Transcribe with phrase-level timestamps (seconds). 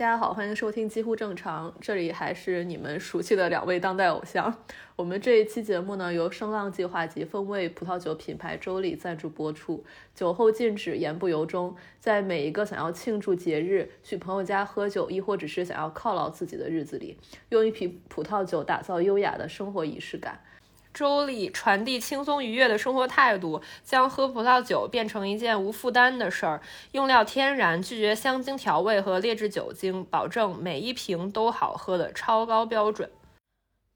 [0.00, 4.64] 大家好，欢迎收听几乎正常，这里还是你们熟悉的两位当代偶像。
[4.96, 9.84] 我们这一期节目呢，由声浪计划及风味葡萄酒品牌周礼赞助播出。
[10.14, 11.76] 酒后禁止，言不由衷。
[11.98, 17.18] 在每一个想要庆祝节日、去朋友家喝酒，亦或只是想要犒劳自己的日子里，
[17.50, 20.40] 用一瓶葡萄酒打造优雅的生活仪式感。
[20.92, 26.60] 周里传递轻松愉悦的生活态度，将喝葡萄酒变成一件无负担的事儿。
[26.92, 33.10] 用料天然，拒绝香精调味和劣质酒精，保证每一瓶都好喝的超高标准。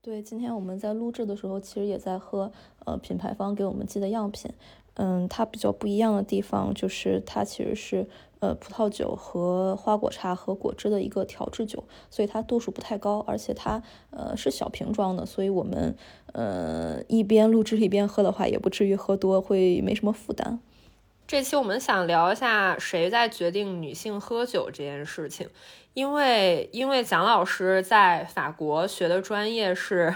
[0.00, 2.52] 对，今天我们在录制的时候，其实也在喝，
[2.84, 4.50] 呃，品牌方给我们寄的样品。
[4.94, 8.06] 嗯，它比较不一样的地方就是它其实是。
[8.40, 15.96] 呃，葡萄酒和花果茶和果汁的一个调制酒，所以它度数不太高，而且它呃是小瓶装的，所以我们
[16.34, 20.60] 呃一边录制一边喝的话，也不至于喝多，会没什么负担。
[21.26, 25.48] 这期我们想聊一下谁在决定女性喝酒这件事情，
[25.94, 30.14] 因为因为蒋老师在法国学的专业是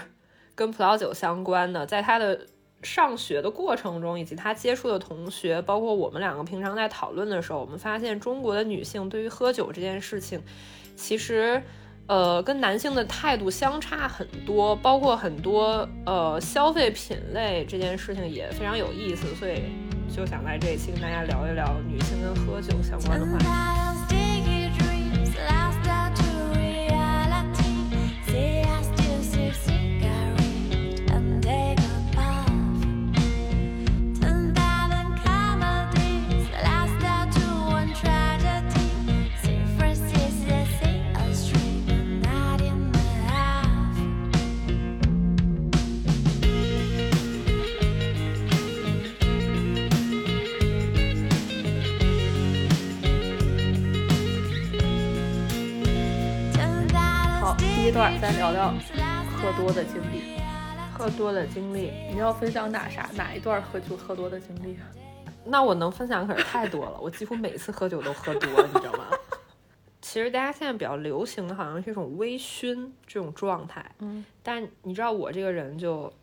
[0.53, 2.41] 跟葡萄酒相关的，在他的。
[2.81, 10.41] 上学的过程中，以及他接触的同学，包括我们两个平常在讨论的时候，我们发现中国的女性对于喝酒这件事情，
[10.95, 11.61] 其实，
[12.07, 19.63] 呃，跟男性的态度相差很多，包括很多呃消费品类这件事情也非常有意思，所以
[20.13, 23.45] 就想在这一期跟大家聊一聊女性跟喝酒相关的话题。
[57.89, 58.71] 一段再聊聊
[59.35, 60.37] 喝多的经历，
[60.93, 64.77] 喝多的经历，你要分享哪啥哪一段喝酒喝多的经历？
[65.43, 69.05] 那我能分享可是太多了， 我几乎每次喝酒都喝多，你知道吗？
[70.01, 76.13] 其实大家现在比较流行的好像是一种微醺这种状态，嗯，但你知道我这个人就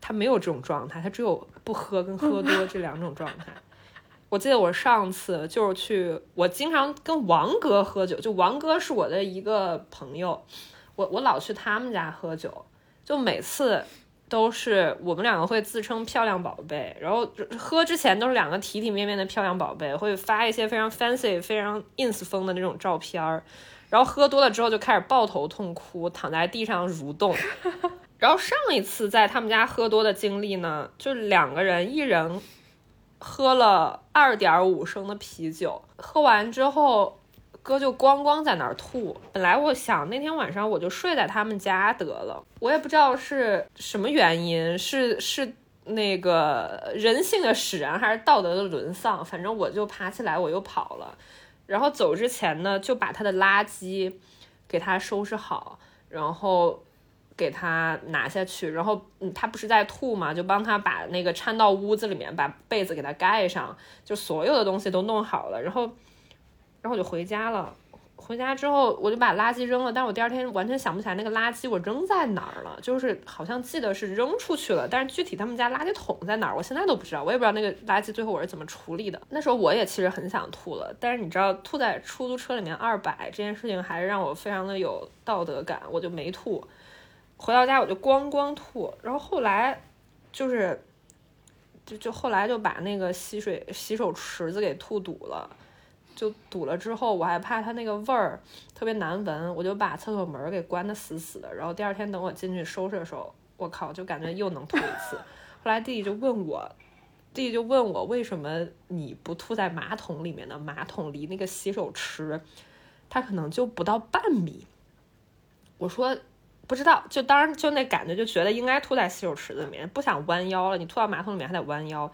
[0.00, 3.46] 他没有这种状态，他只有不喝跟喝多这两种状态。
[4.28, 10.40] 我记得我上次就是去，我经常跟王哥喝酒，就王哥是我的一个朋友。
[11.02, 12.64] 我我老去他们家喝酒，
[13.04, 13.84] 就每次
[14.28, 23.42] 都是我们两个会自称漂亮宝贝，然后喝之前都是两个体体面面的漂亮宝贝，会发一些非常 fancy、非常 ins 风的那种照片儿，
[23.90, 27.34] 然后喝多了之后就开始抱头痛哭，躺在地上蠕动。
[28.18, 32.40] 然后上一次在他们家喝多的经历呢，就两个人一人
[33.18, 37.18] 喝了二点五升的啤酒，喝完之后。
[37.62, 39.16] 哥就咣咣在那儿吐。
[39.32, 51.16] 本来我想那天晚上我就睡在他们家得了，我也不知道是什么原因，是是那个人性的使然还是道德的沦丧，反正我就爬起来我又跑了。
[51.66, 54.12] 然后走之前呢，就把他的垃圾
[54.66, 56.82] 给他收拾好，然后
[57.36, 58.70] 给他拿下去。
[58.70, 65.88] 然后嗯，他不是在吐嘛，就帮他把那个搀到屋子里面，把被子给他盖上，就所有的东西都弄好了，然后。
[66.82, 67.74] 然后我就回家了，
[68.16, 79.20] 回家之后我就把垃圾扔了，但我第二天完全想不起来那个垃圾我扔在哪儿了，就是好像记得是扔出去了，但是具体他们家垃圾桶在哪儿，我现在都不知道，我也不知道那个垃圾最后我是怎么处理的。
[79.30, 86.66] 那时候我也其实很想吐了，但是你知道吐在出租车里面二百这件事情还是让我非常的有道德感，我就没吐。
[87.36, 89.80] 回到家我就咣咣吐，然后后来
[90.32, 90.80] 就是
[91.84, 95.48] 就就后来就把那个洗水洗手池子给吐堵了。
[96.14, 98.38] 就堵了之后，我还怕它那个味儿
[98.74, 101.54] 特别难闻，我就把厕所门给关得死死的。
[101.54, 105.16] 然后第二天等我进去收拾的时候，我靠，就感觉又能吐一次。
[105.64, 106.70] 后来弟弟就问我，
[107.32, 110.58] 弟弟就问我为什么你不吐在马桶里面呢？
[110.58, 112.40] 马桶离那个洗手池，
[113.08, 114.66] 它可能就不到半米。
[115.78, 116.16] 我说
[116.66, 120.78] 不知道，就当然就那感觉就觉得应该吐在洗手池子里面，不想弯腰了。
[120.78, 122.10] 你吐到马桶里面还得弯腰。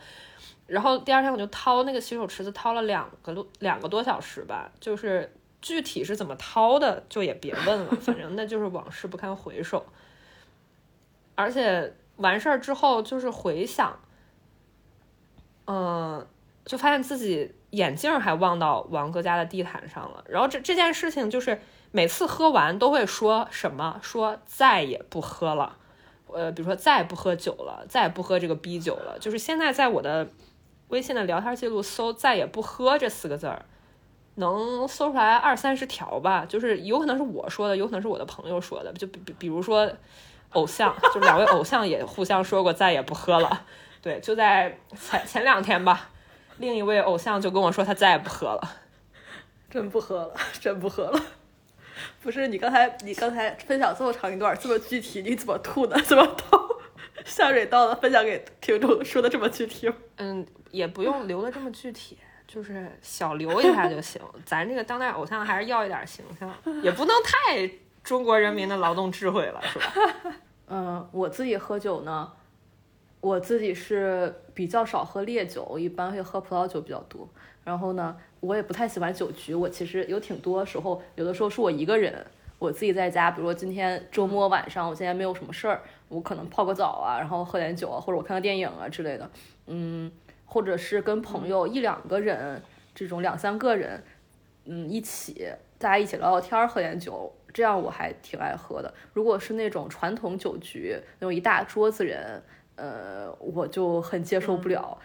[0.69, 9.87] 然后第二天我就掏那个洗手池子，掏了两个多两个多小时吧，就是具体是怎么掏的就也别问了，反正那就是往事不堪回首。
[11.35, 13.99] 而且完事儿之后就是回想，
[15.67, 16.26] 嗯，
[16.67, 20.23] 就发现自己眼镜还忘到王哥家的地毯上了。
[20.29, 21.59] 然后这这件事情就是
[21.93, 25.79] 每次喝完都会说什么，说再也不喝了，
[26.26, 29.17] 呃，比如说再也不喝酒了，再也不喝这个逼酒了。
[29.19, 30.29] 就是现在在我的。
[30.88, 33.64] 微信的聊天记录搜“再也不喝”这四个字儿，
[34.37, 39.90] 能搜出来二三十条吧，就是有可能是我说的，有可能是我的朋友说的，就比比比如说
[40.52, 43.64] 偶像，就两位偶像也互相说过再也不喝了。
[44.00, 46.08] 对，就在前前两天吧，
[46.58, 48.70] 另一位偶像就跟我说他再也不喝了，
[49.69, 51.20] 真不喝了，真不喝了。
[52.23, 56.00] 不是你刚才你刚才分享这么长一段这么具体，你怎么吐的？
[56.02, 56.68] 怎么倒
[57.26, 57.94] 下水道的？
[57.97, 59.91] 分享给听众说的这么具体？
[60.17, 62.17] 嗯，也不用留的这么具体，
[62.47, 64.20] 就是小留一下就行。
[64.44, 67.70] 咱这个当代偶像还是要一点形象，也不能太
[68.03, 69.93] 中国人民的劳动智慧了，是吧？
[70.69, 72.32] 嗯， 我自己喝酒呢，
[73.21, 77.29] 我自己是比较少喝烈酒，一般会喝葡萄酒比较多。
[77.64, 79.55] 然后呢，我也不太喜欢酒局。
[79.55, 82.26] 我其实有挺多时候，有的时候是我一个人，
[82.59, 89.31] 我自己在家，比如说今天周末晚上，我现在没有什么事儿，我可能泡个澡啊，然后喝点酒啊，或者我看个电影啊之类的。
[89.67, 90.11] 嗯，
[90.45, 92.61] 或者是跟朋友一两个人，
[92.95, 94.03] 这种两三个人，
[94.65, 98.93] 嗯，一起大家一起聊聊天，喝点酒，这样我还挺爱喝的。
[99.13, 102.43] 如果是那种传统酒局，那种一大桌子人，
[102.75, 104.99] 呃，我就很接受不了。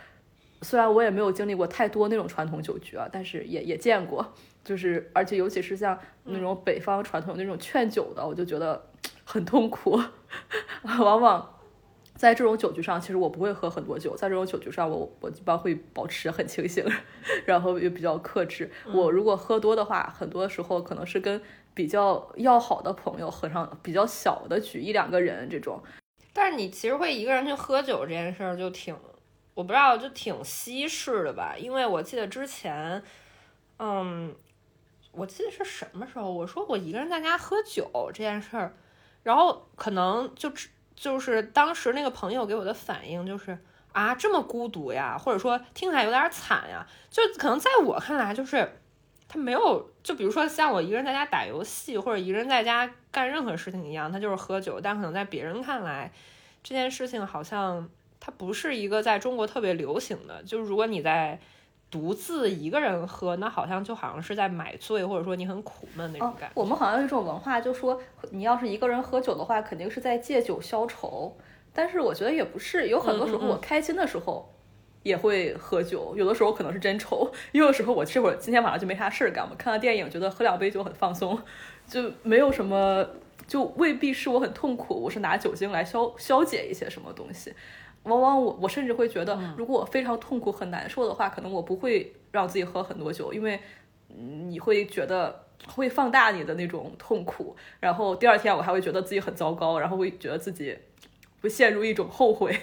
[0.64, 8.90] 虽然我也没有经历过太多那种传统酒局啊，但是也也见过，就是而且尤其是像那种北方传统那种劝酒的，我就觉得
[9.24, 10.02] 很痛苦。
[10.84, 11.60] 往往
[12.16, 16.86] 在这种酒局上，其实我不会喝很多酒，在这种酒局上，我我一般会保持很清醒，
[17.46, 18.72] 然后也比较克制。
[18.94, 21.42] 我如果喝多的话，很多时候可能是跟
[21.74, 25.82] 比较要好的朋友喝上比较小的局，一两个人这种。
[26.32, 28.96] 但是你其实会一个人去喝酒这件事儿就挺。
[29.56, 33.04] 我不知道，就挺稀释的吧，因为我记得之前，
[33.78, 34.34] 嗯，
[35.14, 38.76] 我记得是什么时候，我说我一个人在家喝酒这件事儿，
[39.24, 40.52] 然后可能就
[40.96, 43.58] 就是当时那个朋友给我的反应就是
[43.92, 48.80] 啊，这么孤独呀，或者说听起来有点惨呀，就可能在我看来就是
[49.28, 56.12] 他没有，就比如说像我一个人在家打游戏或者一个人在家干任何事情一样，他就是喝酒，但可能在别人看来
[56.62, 57.90] 这件事情好像。
[58.26, 61.38] 它不是一个在中国特别流行的，就是如果你在
[61.94, 66.60] 独自一个人喝，那好像就好像是在买醉，或者说你很苦闷那种感觉。
[66.60, 68.02] 我们好像有一种文化，就说
[68.32, 71.38] 你要是一个人喝酒的话，肯定是在借酒消愁。
[71.72, 74.52] 但是我觉得也不是，有很多时候我开心的时候
[75.04, 81.40] 也会喝酒，有的时候可能是真愁，有的时候我这会儿今天晚上就没啥事儿干，我看到电影觉得喝两杯酒很放松，
[81.88, 83.08] 就没有什么，
[83.46, 87.54] 就未必是我很痛苦，我是拿酒精来消消解一些什么东西。
[88.04, 93.60] 往往我我甚至会觉得，如果我非常痛苦很难受的话，可能我不会让自己喝很多酒，因为
[94.08, 100.78] 你会觉得会放大你的那种痛苦，然后第二天我还会觉得自己很糟糕，然后会觉得自己
[101.42, 102.54] 会陷入一种后悔，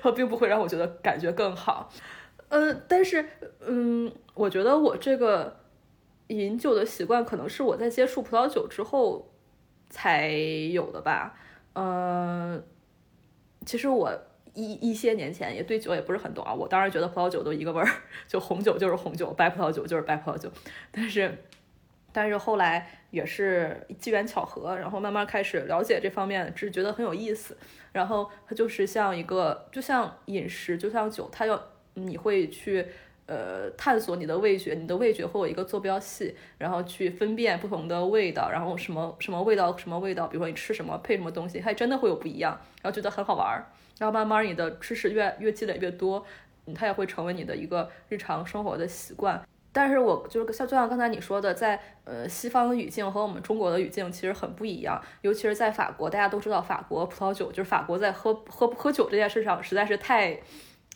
[0.00, 1.90] 和并不会让我觉得感觉更好。
[2.48, 3.24] 呃， 但是
[3.66, 5.56] 嗯，我觉得我这个
[6.28, 9.32] 饮酒的习惯可能是我在接触葡萄酒之后
[9.90, 11.34] 才有的吧。
[11.72, 12.62] 呃，
[13.66, 14.16] 其实我。
[14.54, 17.88] 一一些年前也对酒也不是很懂啊，我当然觉得葡萄酒都一个味儿，
[18.26, 20.50] 就红酒就是红酒，白葡萄酒就是白葡萄酒。
[20.90, 21.44] 但是，
[22.12, 27.56] 但是后来也是机缘巧合，然后慢慢开始了解这方面，只是觉得很有意思。
[27.92, 31.60] 然后它就是像一个，就像饮食，就像酒，它要
[31.94, 32.86] 你会去
[33.26, 43.66] 呃探索你的味觉，你的味觉会有一个坐标系，然后去分辨不同的味道，然后什么什么味道什么味道，比如说你吃什么配什么东西，还真的会有不一样，然后觉得很好玩儿。
[43.98, 46.24] 然后慢慢你的知识越越积累越多，
[46.74, 49.42] 它也会成为你的一个日常生活的习惯。
[49.70, 60.40] 但是我就是像就像刚才你说的，在呃西方的语境和我们中国的语境其实很不一样，尤其是在法国，大家都知道法国葡萄酒就是法国在喝喝喝酒这件事上实在是太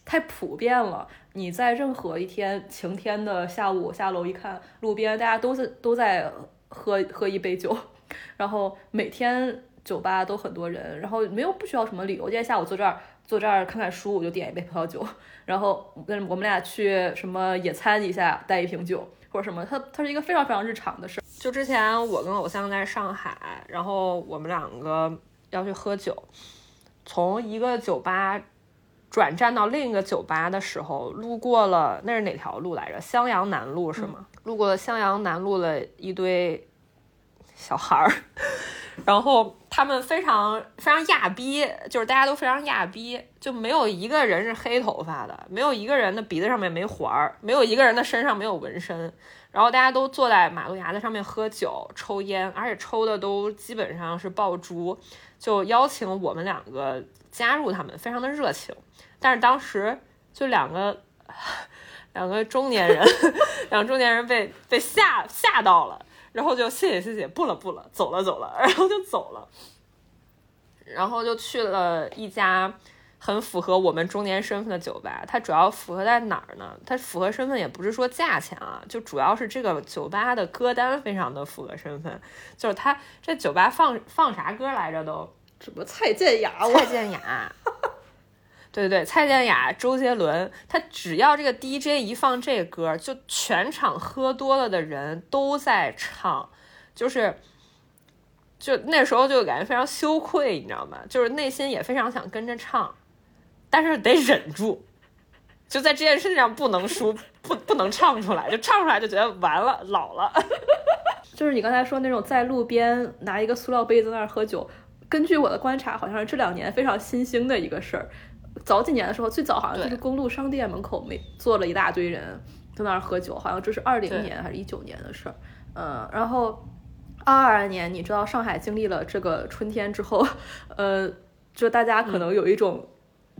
[0.05, 1.07] 太普遍了。
[1.35, 6.33] 你在任何一天晴天的下午下楼一看，路边大家都是都在
[6.69, 7.77] 喝喝一杯酒，
[8.37, 9.63] 然后每天。
[9.85, 12.25] 酒吧都很多人，然后没有不需要什么理由。
[12.25, 15.05] 今天下午坐这儿坐这儿看看书，我就点一杯葡萄酒，
[15.45, 19.65] 然后跟我们俩去什么野餐一下，带一瓶酒或者什么。
[19.65, 21.21] 它它是一个非常非常日常的事。
[21.39, 25.13] 就之前我跟偶像在上海，然后我们两个
[25.51, 26.17] 要去喝酒，
[27.05, 28.41] 从一个酒吧
[29.11, 33.01] 转站到另一个酒吧的时候，路过了那是哪条路来着？
[33.01, 34.27] 襄阳南路是吗？
[34.45, 36.69] 路过了襄阳南路的一堆
[37.57, 38.13] 小孩儿。
[39.05, 49.13] 然后他们非常非常亚逼，就是大家都非常亚逼，就没有一个人是黑头发的，没有一个人的鼻子上面没环儿，没有一个人的身上没有纹身。
[49.51, 54.99] 然后大家都坐在马路牙子上面喝酒抽烟，而且抽的都基本上是爆珠，
[55.39, 58.75] 就邀请我们两个加入他们，非常的热情。
[59.21, 59.99] 但是当时
[60.33, 61.03] 就两个
[62.15, 63.07] 两个中年人，
[63.69, 69.49] 两个中年人被被吓吓到了，然后就谢谢谢谢，不了不了，走了走了，然后就走了，
[70.85, 72.73] 然后就去了一家
[73.19, 75.25] 很符合我们中年身份的酒吧。
[75.29, 76.79] 它主要符合在哪儿呢？
[76.85, 82.21] 它符合身份也不是说价钱啊，就主要是这个酒吧的歌单非常的符合身份，
[82.57, 85.33] 就是它这酒吧放放啥歌来着都。
[85.61, 86.53] 什么蔡健雅？
[86.73, 87.55] 蔡健雅，
[88.73, 96.49] 对对，蔡健雅、周杰伦，他只要这个 DJ 一放这歌，就全场喝多了的人都在唱，
[96.95, 97.39] 就是
[98.59, 100.99] 就那时候就感觉非常羞愧，你知道吗？
[101.07, 102.95] 就是内心也非常想跟着唱，
[103.69, 104.83] 但是得忍住，
[105.69, 110.33] 就在这件事情上不能输，不不能唱出来，就唱出来就觉得完了，老了。
[111.37, 114.71] 就是你刚才说那种在路边拿一个塑料杯子在那儿喝酒。
[115.09, 118.09] 根据我的观察，好像是这两年非常新兴的一个事儿。
[118.65, 122.41] 早几年的时候，最早好像就是公路商店门口没坐了一大堆人
[122.77, 125.35] 在那儿喝酒，好像这是二零年还是一九年的事儿。
[125.75, 126.63] 嗯，然后
[127.25, 130.27] 二二年，你知道上海经历了这个春天之后，
[130.77, 131.11] 呃，
[131.55, 132.87] 就大家可能有一种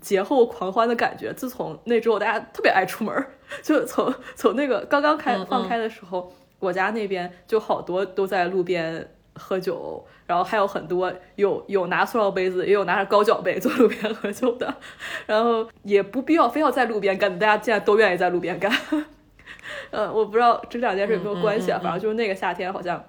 [0.01, 1.33] 节后狂欢的感觉。
[1.35, 3.27] 自从那之后，大家特别爱出门，
[3.63, 9.15] 就从从那个刚刚开放开的时候，我家那边就好多都在路边。
[9.43, 14.73] 喝酒，然后还有很多有有拿塑料杯子，也有拿着高脚杯坐路边喝酒的，
[15.27, 18.73] 然后也不必要非要在路边干，大家现在都愿意在路边干。
[19.91, 23.05] 嗯， 我不知道这两件事有没有关系啊，反正就是那个夏天，好像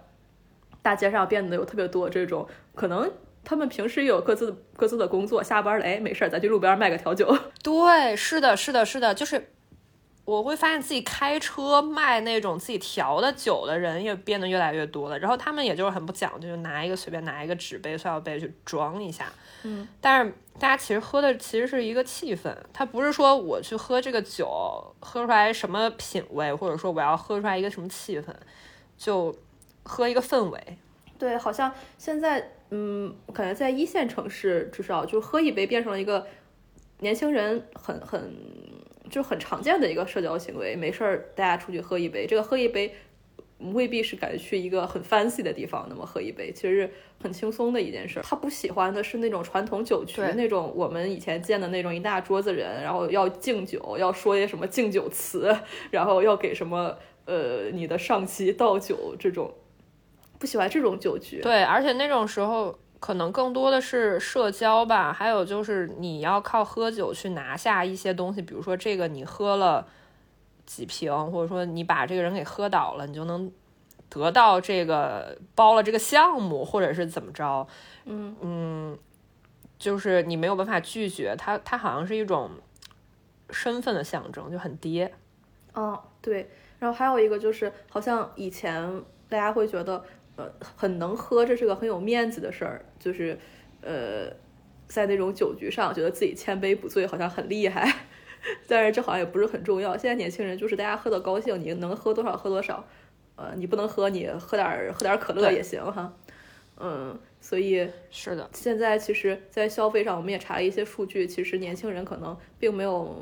[0.81, 3.09] 大街上变得有特别多这种，可能
[3.43, 7.37] 他们平时也有各自各自的工作，下班了哎没事儿，咱去路边卖个调酒。
[7.63, 9.52] 对，是的，是的，是的，就是。
[10.25, 19.25] 我会发现自己开车卖那种自己调的酒的人也变得越来越多了，然后他们也就是很不讲究，就拿一个随便拿一个纸杯、塑料杯去装一下。
[19.63, 28.33] 嗯，但是大家其实喝的其实是一个气氛，它不是说我去喝这个酒喝出来什么品味，或者说我要喝出来一个什么气氛，
[28.97, 29.35] 就
[29.83, 30.77] 喝一个氛围。
[31.19, 36.25] 对，好像现在嗯，感觉在一线城市至少就喝一杯变成了一个
[36.99, 38.33] 年轻人很很。
[39.13, 42.91] 就很常见的一个社交行为，没事儿大家出去喝一杯，这个喝一杯
[43.59, 46.89] 未必是赶去一个很 fancy 的地方，那么喝一杯其实
[47.21, 48.19] 很轻松的一件事。
[48.23, 55.55] 他不喜欢的是那种传统酒局，那种我们以前见的那种一大桌子人，然后要敬酒，要说些什么敬酒词，
[55.91, 59.53] 然后要给什么呃你的上级倒酒这种，
[60.39, 61.39] 不喜欢这种酒局。
[61.39, 62.79] 对，而且那种时候。
[63.03, 69.85] 可能更多的是社交吧，还有就是你要靠喝酒去拿下一些东西，比如说这个你喝了
[70.65, 73.51] 几瓶，或者说你把这个人给喝倒了，你就能
[74.07, 77.67] 得到这个包了这个项目，或者是怎么着？
[78.05, 78.97] 嗯嗯，
[79.77, 82.51] 就是你没有办法拒绝它，它好像是一种
[83.49, 85.13] 身份的象征，就很爹。
[85.73, 90.01] 哦，对，然后还有一个就是，好像以前大家会觉得。
[90.35, 93.37] 呃，很能喝，这是个很有面子的事儿，就是，
[93.81, 94.31] 呃，
[94.87, 97.93] 在那种酒局上，觉得自己千杯不醉，好像很厉害。
[98.67, 99.95] 但是这好像也不是很重要。
[99.95, 102.85] 现在年轻人就是大家喝的高兴，你能喝多少喝多少，
[103.35, 106.13] 呃，你不能喝，你喝点喝点可乐也行哈。
[106.77, 108.49] 嗯，所以是的。
[108.53, 113.15] 现在其实，在消费上，我们也查了一些数据，其实年轻人可能并没有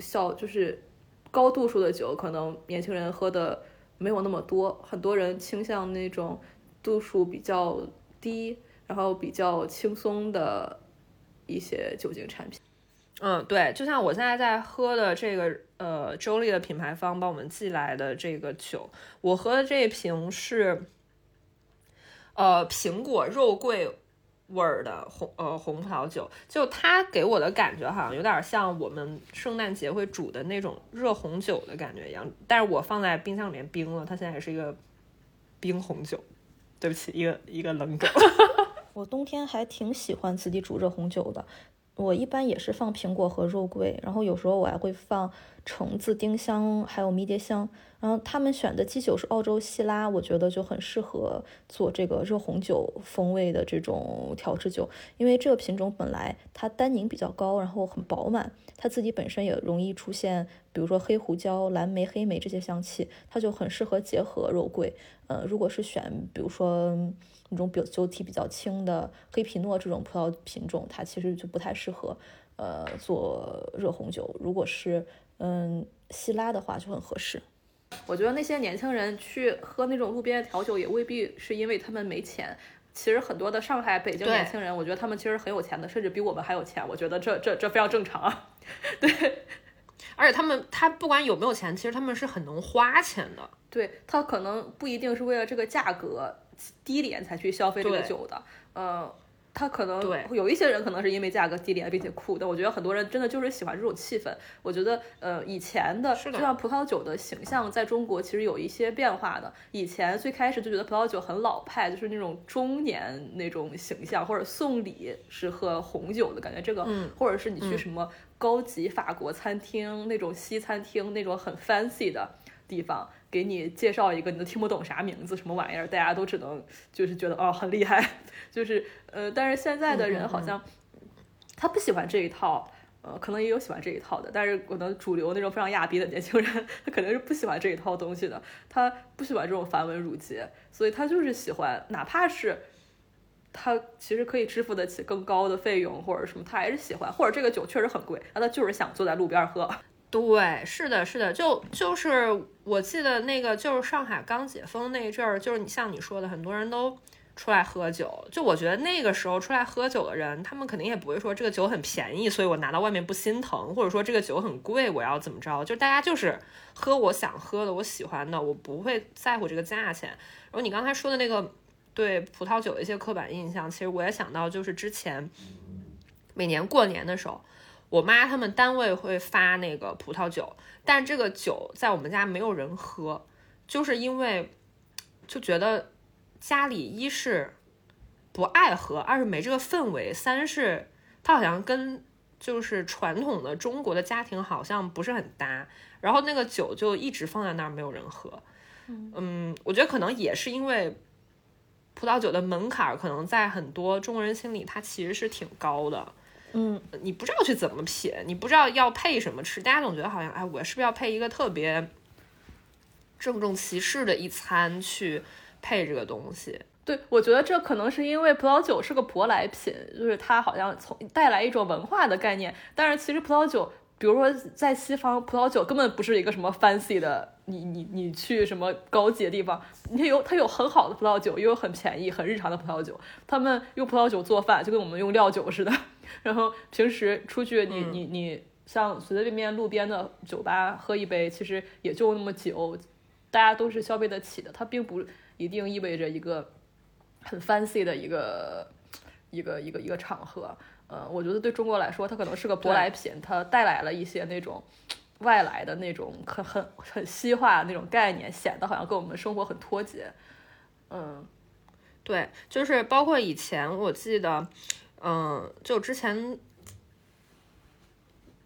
[0.00, 0.82] 消，就是
[1.30, 3.62] 高度数的酒，可能年轻人喝的
[3.98, 6.40] 没有那么多，很多人倾向那种。
[6.82, 7.80] 度数比较
[8.20, 10.78] 低，然后比较轻松的
[11.46, 12.60] 一些酒精产品。
[13.22, 18.90] 嗯，对，就像我现在在喝的这个，呃，周丽的品牌方帮我们寄来的这个酒，
[19.22, 20.82] 我喝的这一瓶是，
[22.34, 23.98] 呃，苹果肉桂
[24.48, 26.30] 味儿的红，呃，红葡萄酒。
[26.48, 34.76] 就它给我的感觉好像有点像我们圣诞节会煮的那种热红酒的感觉一样，但是我放在冰箱里面冰了，它现在还是一个
[35.60, 36.22] 冰红酒。
[36.80, 38.10] 对不起，一个一个冷梗。
[38.92, 41.46] 我冬天还挺喜欢自己煮热红酒的。
[41.96, 45.30] 我一般也是放苹果和肉桂，然后有时候我还会放
[45.64, 47.68] 橙子、丁香，还有迷迭香。
[48.00, 64.94] 然后他们选的基酒是澳洲西拉，我觉得就很适合做这个热红酒风味的这种调制酒，因为这个品种本来它单宁比较高，然后很饱满，它自己本身也容易出现，比如说黑胡椒、蓝莓、黑莓这些香气，它就很适合结合肉桂。
[65.28, 66.94] 呃，如果是选比如说
[67.54, 72.16] 那种酒酒体比较轻的黑皮诺这种葡萄品种，它其实就不太适合
[72.56, 74.34] 呃做热红酒。
[74.40, 75.06] 如果是
[75.38, 77.40] 嗯希拉的话，就很合适。
[78.06, 82.56] 我觉得那些年轻人去喝那种路边的调酒，也未必是因为他们没钱。
[82.92, 86.86] 其实很多的上海、北京年轻人，我觉得他们其实很有钱的，甚至比我们还有钱。
[86.88, 88.50] 我觉得这这这非常正常啊。
[89.00, 89.10] 对，
[90.14, 93.50] 而且他们他不管有没有钱，其实他们是很能花钱的。
[93.68, 96.32] 对他可能不一定是为了这个价格
[96.84, 98.42] 低廉才去消费这个酒的，
[98.74, 99.12] 呃，
[99.52, 100.26] 他可能对。
[100.32, 104.34] 有一些人可能是因为价格低廉并且酷，但我觉得很多人真的就是喜欢这种气氛。
[104.62, 106.38] 我觉得呃以前的是的。
[106.38, 109.52] 就像葡萄酒的形象在中国其实有一些变化的。
[109.70, 117.08] 以前最开始就觉得葡萄酒很老派，就是那种中年那种形象，或者送礼是喝红酒的感觉，这个、嗯。
[117.16, 117.78] 或者是你去嗯。
[117.78, 122.28] 什么高级法国餐厅那种西餐厅那种很 fancy 的
[122.68, 128.10] 地方，给你介绍一个你都听不懂啥名字什么玩意儿，大家都只能就是觉得哦很厉害，
[128.50, 130.62] 就是呃，但是现在的人好像
[131.56, 132.70] 他不喜欢这一套。
[133.06, 142.56] 呃，可能也有喜欢这一套的，但是可能主流那种非常亚逼的年轻人，他肯定是不喜欢这一套东西的，他不喜欢这种繁文缛节，所以他就是喜欢，哪怕是
[143.52, 149.70] 他其实可以支付得起更高的费用或者什么，他还是喜欢，或者这个酒确实很贵，那他就是想坐在路边喝。
[150.14, 156.96] 对，是的，是的，就就是我记得那个就是上海刚解封那一阵儿，就是你像你说的，很多人都
[157.34, 158.24] 出来喝酒。
[158.30, 165.64] 就我觉得那个时候出来喝酒的人，他们肯定也不会说这个酒很便宜，所以我拿到外面不心疼，或者说这个酒很贵，我要怎么着？
[165.64, 166.38] 就大家就是
[166.74, 170.10] 喝我想喝的，我喜欢的，我不会在乎这个价钱。
[170.10, 171.52] 然后你刚才说的那个
[171.92, 175.28] 对葡萄酒的一些刻板印象，其实我也想到，就是之前
[176.34, 177.44] 每年过年的时候。
[177.94, 183.24] 我妈他们单位会发那个葡萄酒，但这个酒在我们家没有人喝，
[183.68, 184.50] 就是因为
[185.28, 185.92] 就觉得
[186.40, 187.54] 家里一是
[188.32, 190.90] 不爱喝，二是没这个氛围，三是
[191.22, 192.04] 它好像跟
[192.40, 195.68] 就是传统的中国的家庭好像不是很搭，
[196.00, 198.42] 然后那个酒就一直放在那儿没有人喝。
[198.88, 200.98] 嗯，我觉得可能也是因为
[201.94, 206.12] 葡萄酒的门槛可能在很多中国人心里它其实是挺高的。
[206.54, 211.88] 嗯，你不知道去怎么品，你不知道要配什么吃，大家总觉得好像，哎，我是不是要配一个特别
[213.18, 215.22] 郑重其事的一餐去
[215.60, 216.60] 配这个东西？
[216.84, 222.54] 对，我觉得这可能是因为葡萄酒是个舶来品，就是它好像从带来一种文化的概念。
[222.74, 229.58] 但是其实葡萄酒，比如说在西方，葡萄酒根本不是一个什么 fancy 的，你你你去什么高级的地方，
[229.90, 233.00] 你有它有很好的葡萄酒，也有很便宜、很日常的葡萄酒。
[233.26, 235.72] 他们用葡萄酒做饭，就跟我们用料酒似的。
[236.22, 242.78] 然后平时出去你，你你你像随随便便路边的酒吧喝一杯，其实也就那么酒，
[243.30, 245.04] 大家都是消费得起的，它并不
[245.36, 246.52] 一定意味着一个
[247.22, 248.66] 很 fancy 的一个
[249.30, 250.56] 一个一个一个场合。
[250.86, 254.62] 呃，我觉得对中国来说，它可能是个舶来品，它带来了一些那种
[255.20, 260.12] 外来的那种很很很西化的那种概念，显得好像跟我们生活很脱节。
[260.90, 261.26] 嗯，
[262.02, 264.46] 对，就是包括以前我记得，
[265.06, 266.38] 嗯，就之前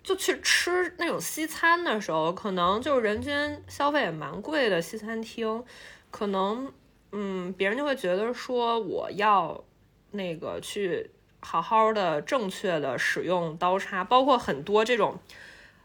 [0.03, 5.62] 就去吃那种西餐的时候，可能就是人均消费也蛮贵的西餐厅，
[6.11, 6.73] 可能
[7.12, 9.62] 嗯，别人就会觉得说我要
[10.11, 15.21] 那个去好好的、正确的使用刀叉，包括很多这种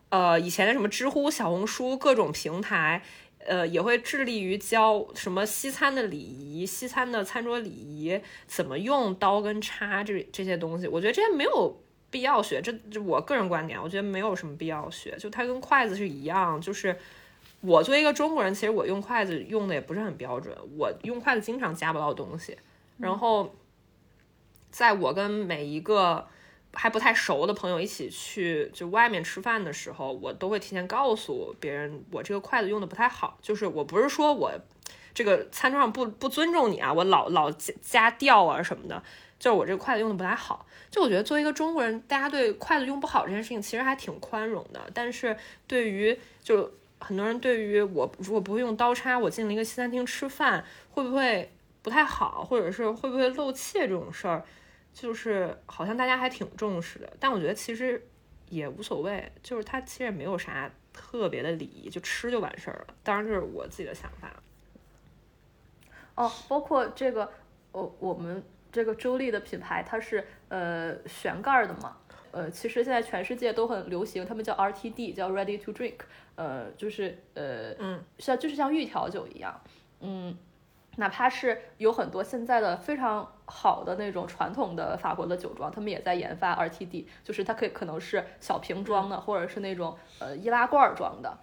[0.10, 3.04] 呃以前的什么知乎、小红书各种平台。
[3.46, 10.88] 呃，也会致力于教什么西餐的礼仪、西餐的餐桌礼仪，怎么用刀跟叉这这些东西。
[10.88, 15.16] 我觉得这些没有必要学，这这我个人观点，我觉得没有什么必要学。
[15.18, 16.96] 就它跟筷子是一样，就是
[17.62, 22.58] 我作为一个中国人，其实我用筷子用的也不是很标准，我用筷子经常夹不到东西。
[22.98, 23.54] 然后，
[24.70, 26.28] 在我跟每一个
[26.74, 33.38] 还不太熟的朋友一起去就外面吃饭的时候，我都会提前告诉别人，我这个筷子用的不太好。
[33.42, 34.52] 就是我不是说我
[35.14, 39.02] 这个餐桌上不不尊重你啊，我老老加加调啊什么的，
[39.38, 40.66] 就是我这个筷子用的不太好。
[40.90, 54.44] 就我觉得作为一个中国人，大家对筷子用不好这件事情其实还挺宽容的，但是对于就很多人对于我如果不会用刀叉，我进了一个西餐厅吃饭会不会不太好，或者是会不会露怯这种事儿。
[54.94, 58.08] 就是好像大家还挺重视的，但我觉得其实
[58.50, 62.94] 也无所谓，就是它其实也没有啥特别的礼仪，就吃就完事儿了。
[63.04, 64.32] 当然这是我自己的想法。
[66.16, 67.28] 哦，包括这个，
[67.72, 71.98] 我我们这个周丽的品牌，它是呃旋盖儿的嘛，
[72.32, 76.02] 呃，其实现在全世界都很流行，他们叫 RTD，叫 Ready to Drink，
[76.36, 79.60] 呃，就是呃，嗯，像就是像预调酒一样，
[80.02, 80.38] 嗯。
[80.98, 91.38] 哪怕是有很多现在的非常好的那种传统的法国的酒庄，他们也在研发 RTD，就是它可以可能是小瓶装的，或者是那种呃易拉罐装的，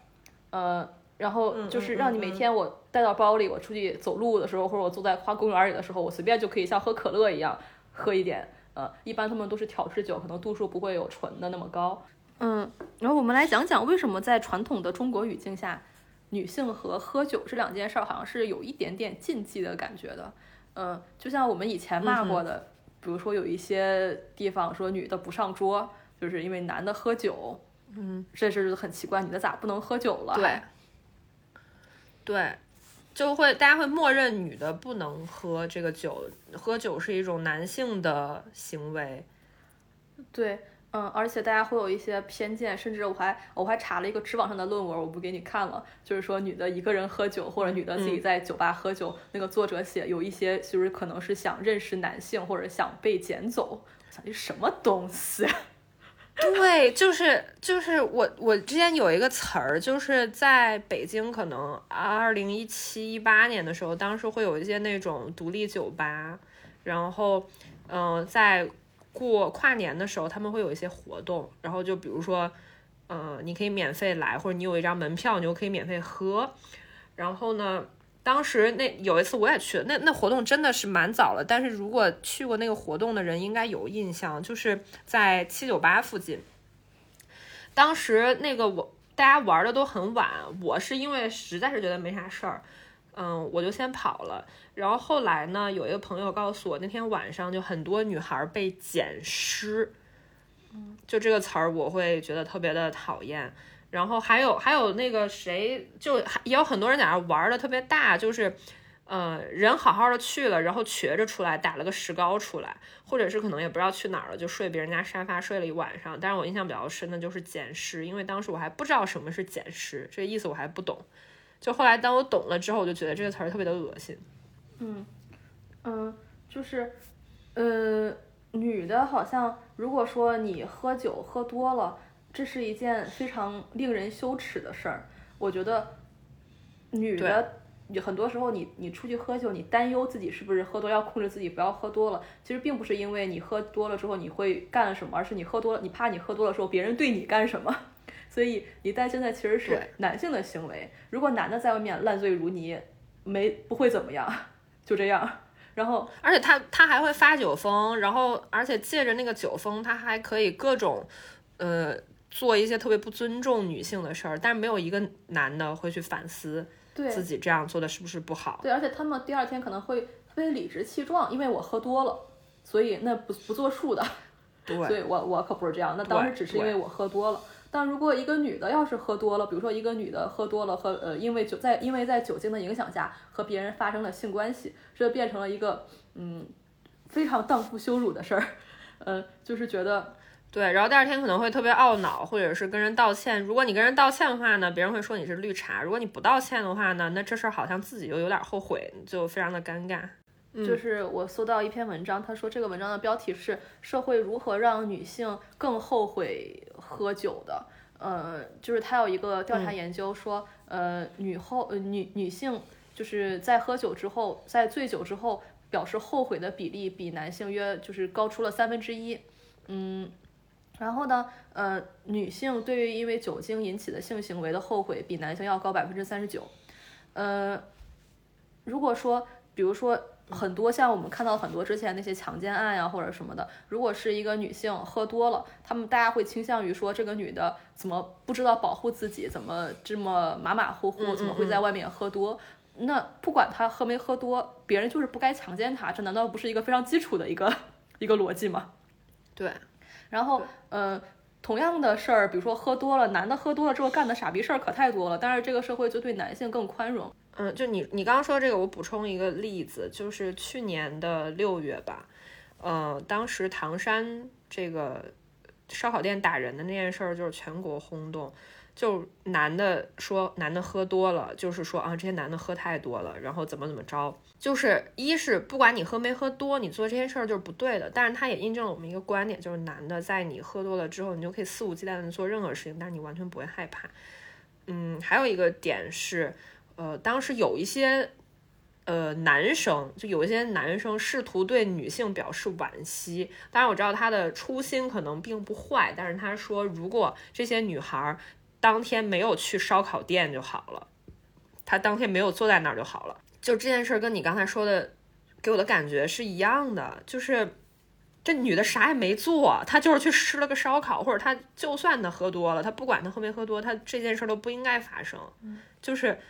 [0.50, 7.58] 呃，然后就是让你每天我带到包里，我出去走路的时候，或者我坐在花公园里的时候，我随便就可以像喝可乐一样
[7.92, 8.48] 喝一点。
[8.72, 12.00] 呃，一般他们都是调制酒，可能度数不会有纯的那么高。
[12.38, 15.82] 嗯，然后我们来讲讲为什么在传统的中国语境下，
[16.30, 20.32] 女性和喝酒这两件事儿好像是有一点点禁忌的感觉的。
[20.74, 22.68] 嗯，就像我们以前骂过的，
[23.00, 25.90] 比如说有一些地方说女的不上桌，
[26.20, 27.60] 就是因为男的喝酒。
[27.92, 30.34] 嗯，这是很奇怪，女的咋不能喝酒了？
[30.36, 30.62] 对，
[32.24, 32.56] 对，
[33.12, 39.24] 就会大家会默认女的不能喝这个酒，喝酒是一种男性的行为。
[40.30, 40.60] 对，
[40.92, 55.46] 嗯，而且大家会有一些偏见，甚至我还我还查了一个知网上的论文，我不给你看了，就是说女的一个人喝酒，或者女的自己在酒吧喝酒，那个作者写有一些就是可能是想认识男性，或者想被捡走，想这什么东西？
[56.34, 66.38] 对，就是就是我我之前有一个词儿，就是在北京，可能二零一七一八年的时候，当时会有一些那种独立酒吧，
[66.82, 67.46] 然后
[67.88, 68.66] 嗯，在
[69.12, 72.50] 过跨年的时候，他们会有一些活动，然后就比如说，
[73.08, 76.52] 嗯，你可以免费来，或者你有一张门票，你就可以免费喝，
[77.16, 77.84] 然后呢。
[78.22, 81.42] 当时那有一次我也去，那那活动真的是蛮早了。
[81.42, 86.38] 但是如果去过那个活动的人应该有印象，就是在七九八附近。
[87.72, 90.28] 当时那个我大家玩的都很晚，
[90.60, 92.62] 我是因为实在是觉得没啥事儿，
[93.14, 94.46] 嗯，我就先跑了。
[94.74, 99.92] 然后后来呢，有一个朋友告诉我，那天晚上就很多女孩被捡尸，
[100.72, 103.52] 嗯，就这个词儿我会觉得特别的讨厌。
[103.90, 108.54] 然后还有还有那个谁，就也有很多人在那玩的特别大，就是，
[109.04, 116.16] 呃，人好好的去了，然后瘸着出来打了个石膏出来，或者是可能也不知道去哪儿了，就睡别人家沙发睡了一晚上。
[116.20, 121.04] 但是我印象比较深的就是捡尸，因为当时我还不知道什么是捡尸，这个意思我还不懂。
[121.60, 124.16] 就后来当我懂了之后，我就觉得这个词儿特别的恶心。
[124.78, 125.04] 嗯
[125.84, 126.14] 嗯，
[126.48, 126.90] 就是，
[127.54, 128.12] 呃，
[128.52, 131.98] 女的好像如果说你喝酒喝多了。
[132.32, 135.08] 这是一件非常令人羞耻的事儿。
[135.36, 135.84] 我觉得，
[136.92, 142.22] 女的，你很多时候你你出去喝酒，你担忧自己是不是喝多，要控制自己不要喝多了。
[142.44, 147.76] 其实并不是因为你喝多了之后你会干了什么，而是你喝多了，你怕你喝多了之后别人对你干什么。
[148.30, 150.90] 所以你担心的其实是男性的行为。
[151.10, 152.80] 如果男的在外面烂醉如泥，
[153.24, 154.32] 没不会怎么样，
[154.86, 155.30] 就这样。
[155.74, 161.06] 然后，而且他他还会发酒疯，然后而且借着那个酒疯，他还可以各种，
[161.58, 161.94] 呃。
[162.32, 166.64] 做一些特别不尊重女性的事儿，但是没有一个男的会去反思
[166.94, 168.60] 自己这样做的是不是不好。
[168.62, 172.16] 对，而且他们第二天可能会特别理直气壮，因为我喝多了，
[172.62, 174.06] 所以那不不作数的。
[174.64, 177.40] 对，所以我我可不是这样，那当时只是因为我喝多了。
[177.70, 186.46] 但如果一个女的要是喝多了，比如说一个女的喝多了和呃，因为酒在因为在酒精的影响下和别人发生了性关系，这变成了一个嗯
[187.08, 188.44] 非常荡妇羞辱的事儿，
[188.98, 190.14] 呃，就是觉得。
[190.52, 193.40] 对，然后第二天可能会特别懊恼，或者是跟人道歉。
[193.40, 200.00] 如果你跟人道歉的话呢，别人会说你是绿茶；如果你不道歉的话呢，那这事儿好像自己又有点后悔，就非常的尴尬。
[200.54, 207.64] 就是我搜到一篇文章，他说这个文章的标题是《社会如何让女性更后悔喝酒的》。
[207.98, 212.60] 呃，就是他有一个调查研究说，呃，女后呃女女性
[212.94, 219.20] 就是在喝酒之后，在醉酒之后表示后悔的比例比男性约就是高出了三分之一。
[219.68, 220.10] 嗯。
[220.78, 226.48] 然后呢，呃，女性对于因为酒精引起的性行为的后悔比男性要高百分之三十九。
[227.12, 227.62] 呃，
[228.64, 242.38] 如果说，比如说很多像我们看到很多之前那些强奸案呀或者什么的，如果是一个女性喝多了，他们大家会倾向于说这个女的怎么不知道保护自己，怎么这么马马虎虎，怎么会在外面喝多？
[242.76, 247.52] 那不管她喝没喝多，别人就是不该强奸她，这难道不是一个非常基础的一个
[247.98, 248.70] 一个逻辑吗？
[249.34, 249.52] 对。
[250.08, 251.00] 然后，呃，
[251.42, 257.10] 同样的事儿，比如说喝多了，男的喝多了之后干的傻逼事儿可太多了，但是这个社会就对男性更宽容。
[257.36, 262.06] 嗯，就你你刚刚说这个，我补充一个例子，就是去年的六月吧，
[262.58, 265.04] 呃，当时唐山这个
[265.68, 268.32] 烧烤店打人的那件事儿，就是全国轰动。
[268.80, 277.90] 就男的说男的喝多了，就是说啊这些男的喝太多了，然后怎么怎么着，就是一是不管你喝没喝多，你做这些事儿就是不对的。
[277.90, 283.86] 但是他也印证了我们一个观点，就是男的在你喝多了之后，你就可以肆无忌惮的做任何事情，但是你完全不会害怕。
[284.66, 286.34] 嗯，还有一个点是，
[286.76, 288.08] 呃，当时有一些
[288.86, 293.30] 呃男生，就有一些男生试图对女性表示惋惜。
[293.50, 298.18] 当然我知道他的初心可能并不坏，但是他说如果这些女孩儿。
[298.60, 300.86] 当天没有去烧烤店就好了，
[301.64, 303.16] 他当天没有坐在那儿就好了。
[303.40, 304.92] 就这件事跟你刚才说的，
[305.40, 307.02] 给我的感觉是一样的。
[307.06, 307.56] 就是
[308.22, 315.18] 这女的啥也没做，她就是去吃了个烧烤，或者她就算她喝多了，她不管她喝没喝多，她这件事都不应该发生。
[315.80, 316.20] 就是，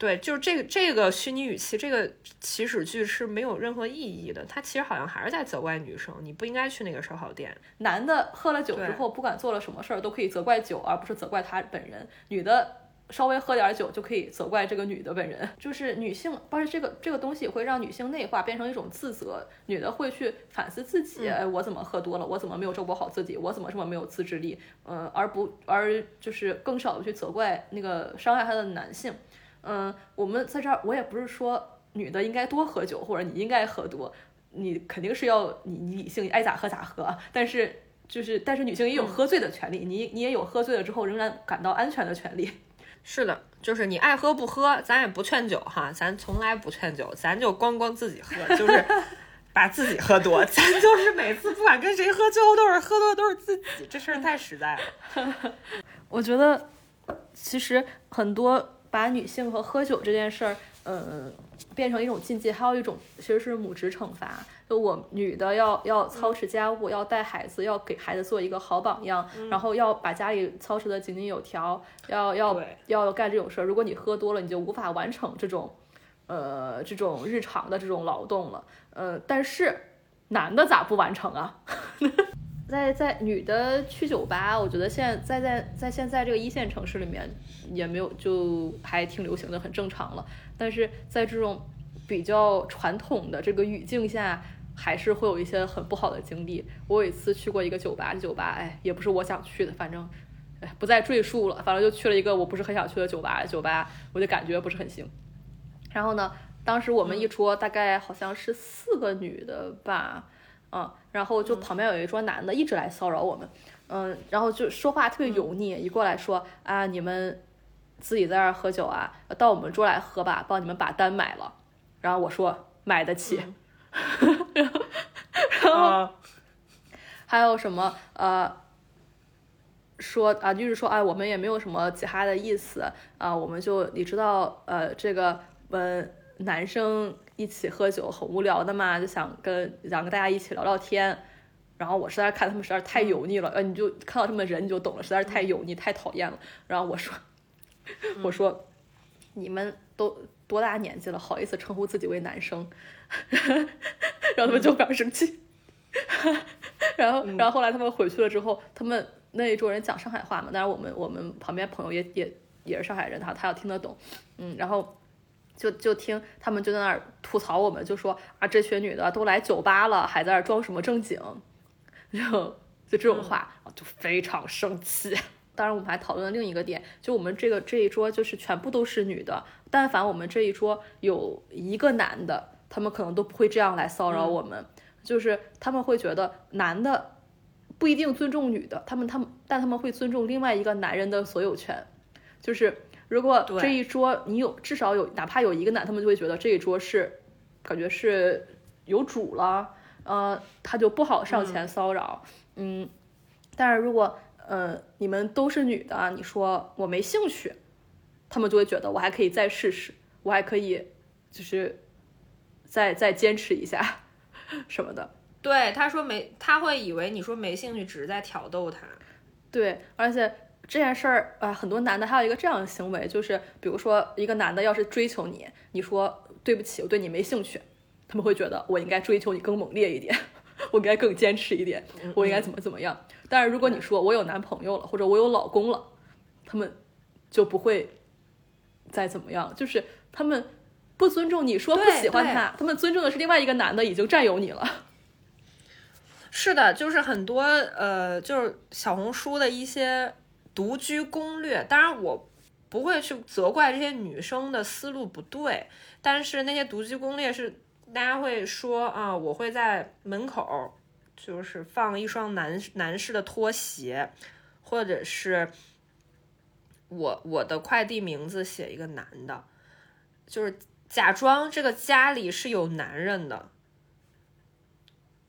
[0.00, 2.10] 对，就是这个这个虚拟语气，这个
[2.40, 4.42] 起始句是没有任何意义的。
[4.46, 7.54] 他其实好像还是在责怪女生，你不应该去那个烧烤店。
[7.76, 12.08] 男的喝了酒之后，不管做了什么事儿，都可以责怪酒，而不是责怪他本人。
[12.28, 12.78] 女的
[13.10, 19.46] 稍微喝点儿酒就可以责怪这个女的本人，就是女性，而且这个这个东西会让女性内化，变成一种自责。
[19.66, 22.24] 女的会去反思自己，哎，我怎么喝多了？
[22.24, 23.36] 我怎么没有照顾好自己？
[23.36, 24.58] 我怎么这么没有自制力？
[24.84, 29.12] 嗯、而不而就是更少的去责怪那个伤害她的男性。
[29.62, 34.12] 嗯，我们在这儿，我也不是说女的应该多喝酒，或者你应该喝多，
[34.52, 37.06] 你肯定是要你你理性，爱咋喝咋喝。
[37.32, 42.50] 但是就是，但是女性也有喝醉的权利，你你也有喝醉了之后仍然感到安全的权利。
[43.02, 48.84] 是的，就是你爱喝不喝，咱也不劝酒哈，咱从来不劝酒，咱就光光自己喝，就是
[49.54, 55.54] 把自己喝多， 咱就是每次不管跟谁喝，最后都是喝多都是自己，这事儿太实在了。
[56.10, 56.68] 我觉得
[57.32, 61.32] 其实很多把女性和喝酒这件事儿，嗯，
[61.74, 64.38] 变成一种禁忌，还有一种其实是母职惩罚。
[64.68, 73.64] 就我女的要要操持家务，要带孩子，要给孩子做一个好榜样，然后要把家里操持的井井有条，要要要干这种事儿。
[73.64, 75.74] 如果你喝多了，你就无法完成这种，
[76.28, 78.64] 呃，这种日常的这种劳动了。
[78.94, 79.76] 呃，但是
[80.28, 81.58] 男的咋不完成啊？
[82.70, 87.28] 在在女的去酒吧，我觉得现在在在在现在这个一线城市里面
[87.72, 90.24] 也没有，就还挺流行的，很正常了。
[90.56, 91.60] 但是在这种
[92.06, 94.42] 比较传统的这个语境下，
[94.76, 96.64] 还是会有一些很不好的经历。
[96.86, 100.08] 我有一次去过一个酒吧，这酒吧哎也不是我想去的，反正
[100.60, 105.08] 哎不再赘述了，反正就去了一个我不是很想去的酒吧，酒吧我就感觉不是很行。
[105.92, 106.32] 然后呢，
[106.64, 110.28] 当时我们一桌大概好像是四个女的吧，
[110.72, 113.48] 嗯，然后就旁边有一桌男的一直来骚扰我们，
[113.88, 117.42] 嗯，然后就说话特别油腻，一过来说啊，你们
[117.98, 121.52] 自己在这儿喝酒啊，到我们桌来喝吧，帮你们把单买了。
[122.00, 123.42] 然后我说买得起，
[124.54, 124.80] 然后
[125.62, 126.12] 然后啊，
[127.26, 128.56] 还有什么呃，
[129.98, 136.02] 说啊，就是说哎，我们也没有什么其他的意思啊，我们就你知道呃，这个呃
[136.38, 141.16] 男生一起喝酒很无聊的嘛，就想跟想跟大家一起聊聊天。
[141.78, 146.38] 然后我实在是看他们实在是太油腻了，呃，你就看到他们人你就懂了，实在是太油腻太讨厌了。
[146.66, 147.14] 然后我说，
[148.22, 148.66] 我说
[149.32, 150.14] 你们都
[150.46, 152.68] 多大年纪了，好意思称呼自己为男生？
[153.30, 155.40] 然后他们就非常生气。
[156.98, 162.30] 然后，然后后来他们回去了之后，他们那一桌人讲上海话嘛，当然我们我们旁边朋友也也
[162.64, 163.96] 也是上海人，他他要听得懂，
[164.36, 164.99] 嗯，然后
[165.60, 171.20] 就就听他们就在那儿吐槽我们，就说啊这群女的都来酒吧了，还在那儿装什么正经，
[172.08, 172.56] 然后
[172.88, 175.14] 就这种话，就非常生气。
[175.54, 184.64] 当然，我们还讨论了另一个点，就我们这个这一桌就是全部都是女的，但凡我们这一桌有一个男的，他们可能都不会这样来骚扰我们，
[185.02, 187.16] 就是他们会觉得男的
[187.76, 191.86] 不一定尊重女的，他们他们但他们会尊重另外一个男人的所有权，
[192.40, 192.74] 就是
[193.10, 197.20] 如果这一桌你有至少有哪怕有一个男，他们就会觉得这一桌是
[197.60, 198.46] 感觉是
[198.84, 202.22] 有主了，呃，他就不好上前骚扰，
[202.54, 202.88] 嗯
[203.56, 207.52] 但是如果呃你们都是女的，你说我没兴趣，
[208.28, 209.92] 他们就会觉得我还可以再试试，
[210.22, 210.86] 我还可以
[211.32, 211.82] 就是
[212.64, 214.02] 再再坚持一下
[214.68, 215.10] 什么的。
[215.42, 218.86] 对，他说没，他会以为你说没兴趣，只是在挑逗他。
[219.50, 220.32] 对，而且
[220.70, 227.60] 这件事儿啊，很多男的还有一个这样的行为，就是比如说一个男的要是追求你，你说对不起，我对你没兴趣，
[228.06, 230.16] 他们会觉得我应该追求你更猛烈一点，
[230.70, 232.96] 我应该更坚持一点，我应该怎么怎么样。
[233.28, 235.88] 但是如果你说我有男朋友了，或者我有老公了，
[236.46, 236.72] 他们
[237.32, 237.90] 就不会
[238.92, 240.44] 再怎么样，就是他们
[240.96, 244.84] 不尊重你说不喜欢他，他们尊重的是另外一个男的已经占有你了。
[246.30, 250.14] 是的，就是很多呃，就是小红书的一些
[250.60, 251.64] 独居攻略。
[251.64, 252.28] 当然，我
[252.68, 255.66] 不会去责怪这些女生的思路不对，
[256.02, 257.58] 但是那些独居攻略是
[257.94, 260.78] 大家会说啊，我会在门口
[261.16, 264.10] 就是放一双男男士的拖鞋，
[264.60, 265.50] 或者是
[266.88, 269.42] 我我的快递名字写一个男的，
[270.26, 270.58] 就是
[270.90, 273.48] 假装这个家里是有男人的，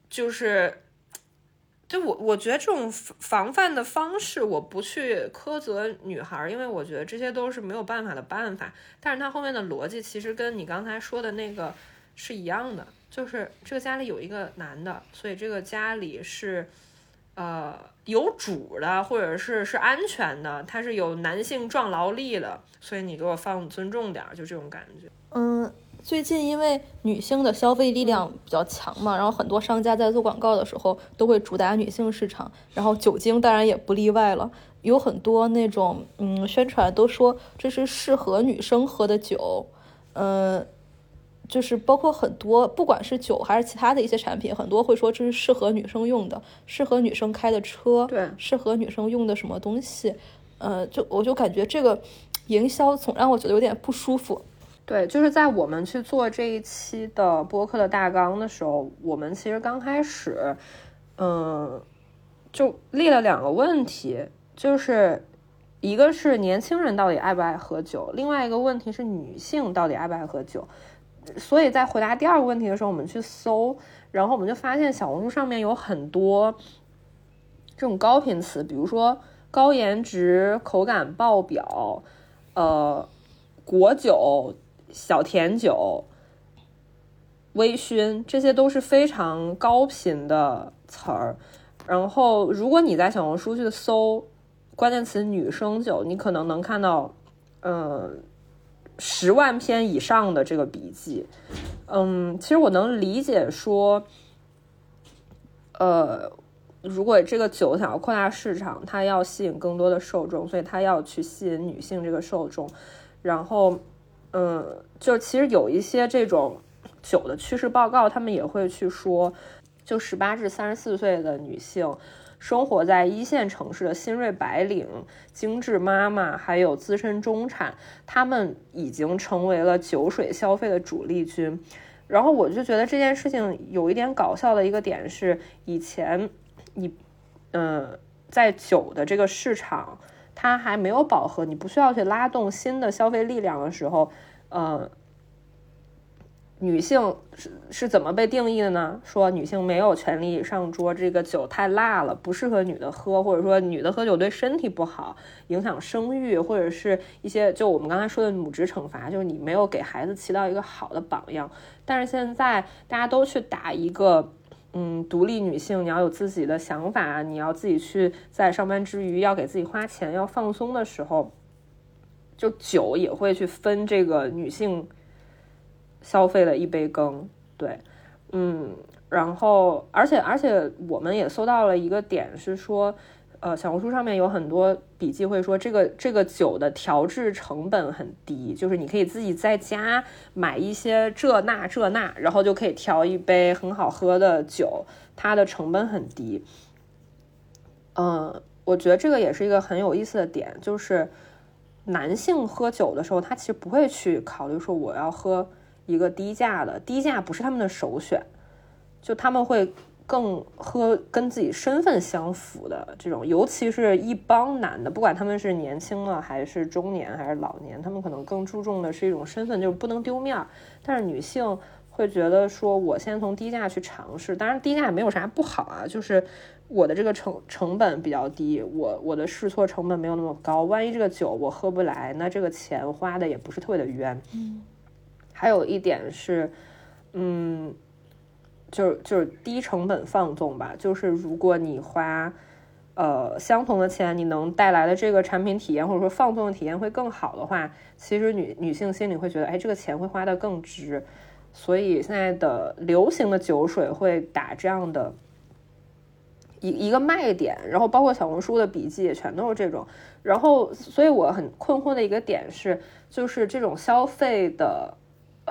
[0.10, 0.84] 就是。
[1.92, 8.74] 就我，我觉得这种防范的方式，我不去苛责女孩儿，因为我觉得这些都是没有办法的办法。
[9.02, 11.76] 但是它后面的逻辑其实跟你刚才说的那个
[12.16, 16.70] 是一样的，就是这个家里有一个男的，所以这个家里是
[17.36, 25.10] 呃有主的，或者是是安全的，他是有男性壮劳力的，所以你给我放尊重点儿，就这种感觉。
[25.32, 25.70] 嗯，
[26.04, 34.52] 最近因为女性的消费力量比较强嘛，然后很多商家在做广告的时候都会主打女性市场，然后酒精当然也不例外了。
[34.82, 39.68] 有很多那种嗯宣传都说这是适合女生喝的酒，
[40.14, 40.66] 嗯，
[41.48, 50.16] 就是包括很多不管是酒还是其他的一些产品，很多会说这是适合女生用的，适合女生开的车，对适合女生用的什么东西，
[50.58, 52.02] 呃，就我就感觉这个
[52.48, 54.42] 营销总让我觉得有点不舒服。
[54.92, 60.58] 对，就是在我们去做这一期的播客的大纲的时候，我们其实刚开始，
[61.18, 61.82] 嗯，
[62.52, 65.26] 就列了两个问题，就是
[65.80, 70.68] 一个是年轻人到底爱不爱喝酒，另外一个问题是女性到底爱不爱喝酒。
[71.38, 73.78] 所以在回答第二个问题的时候，我们去搜，
[74.12, 76.54] 然后我们就发现小红书上面有很多
[77.78, 79.18] 这种高频词，比如说
[79.52, 82.04] 高颜值、口感爆表，
[82.56, 83.08] 呃，
[83.64, 84.54] 果酒。
[84.92, 86.06] 小甜酒、
[87.54, 91.36] 微醺，这些都是非常高频的词儿。
[91.88, 94.26] 然后，如果你在小红书去搜
[94.76, 97.14] 关键词“女生酒”，你可能能看到，
[97.62, 98.24] 嗯，
[99.00, 101.26] 十万篇以上的这个笔记。
[101.88, 104.04] 嗯，其实我能理解说，
[105.80, 106.32] 呃，
[106.82, 112.70] 如果这个酒想要扩大市场，它要吸引更多的受众，所以它要去吸引女性这个受众，
[113.22, 113.78] 然后。
[114.34, 116.58] 嗯，就其实有一些这种
[117.02, 119.34] 酒的趋势报告，他们也会去说，
[119.84, 121.98] 就十八至三十四岁的女性，
[122.40, 124.88] 生活在一线城市的新锐白领、
[125.34, 131.62] 精致妈妈，还有资深中产，他们已经成为了酒水消费的主力军。
[132.08, 136.30] 然后我就觉得这件事情有一点搞笑的一个点是，以前
[136.74, 136.96] 你，
[137.52, 140.00] 嗯，在酒的这个市场。
[140.34, 144.12] 它还没有饱和，你不需要去拉动新的消费力量的时候，
[144.50, 144.90] 呃，
[146.60, 149.00] 女性是是怎么被定义的呢？
[149.04, 155.16] 说女性没有权利上桌，这个酒太辣了，不适合女的喝，或者说女的喝酒对身体不好，
[155.48, 161.52] 影响生育，或者是一些就我们刚才说的母职惩罚，就是你没有给孩子起到一个好的榜样。
[161.86, 164.34] 但是现在大家都去打一个。
[164.74, 171.32] 嗯，独立女性，你要有自己的想法，你要自己去在上班之余要给自己花钱，要放松的时候，
[172.38, 174.88] 就酒也会去分这个女性
[176.02, 177.28] 消费的一杯羹。
[177.58, 177.80] 对，
[178.32, 178.76] 嗯，
[179.10, 182.96] 然后而且而且我们也搜到了一个点是说。
[183.42, 190.04] 呃，小红书上面有很多笔记会说，这个这个酒的调制成本很低，就是你可以自己在家
[190.36, 196.46] 买一些这那这那，然后就可以调一杯很好喝的酒，它的成本很低。
[197.96, 201.10] 嗯，我觉得这个也是一个很有意思的点，就是
[201.86, 205.50] 男性喝酒的时候，他其实不会去考虑说我要喝
[205.88, 208.24] 一个低价的，低价不是他们的首选，
[209.02, 209.74] 就他们会。
[210.12, 220.46] 更和跟自己身份相符的这种，尤其是一帮男的，不管他们是年轻了还是中年还是老年，他们可能更注重的是一种身份，就是不能丢面儿。
[220.84, 221.58] 但是女性
[221.90, 226.22] 会觉得说，我先从低价去尝试，当然低价也没有啥不好啊，就是
[226.68, 234.22] 我的这个成成本比较低，我我的试错成本没有那么高，万一这个酒我喝不来，那这个钱花的也不是特别的冤。
[234.36, 234.62] 嗯，
[235.32, 236.52] 还有一点是，
[237.14, 237.74] 嗯。
[238.72, 242.32] 就是就是低成本放纵吧，就是如果你花，
[242.94, 251.04] 呃相同的钱，你能带来的这个产品体验或者说放纵的体验会更好的话，其实女女性心里会觉得，哎，这个钱会花的更值。
[251.54, 255.14] 所以现在的流行的酒水会打这样的
[256.62, 259.86] 一一个卖点，然后包括小红书的笔记也全都是这种。
[260.24, 264.94] 然后，所以我很困惑的一个点是，就是这种消费的。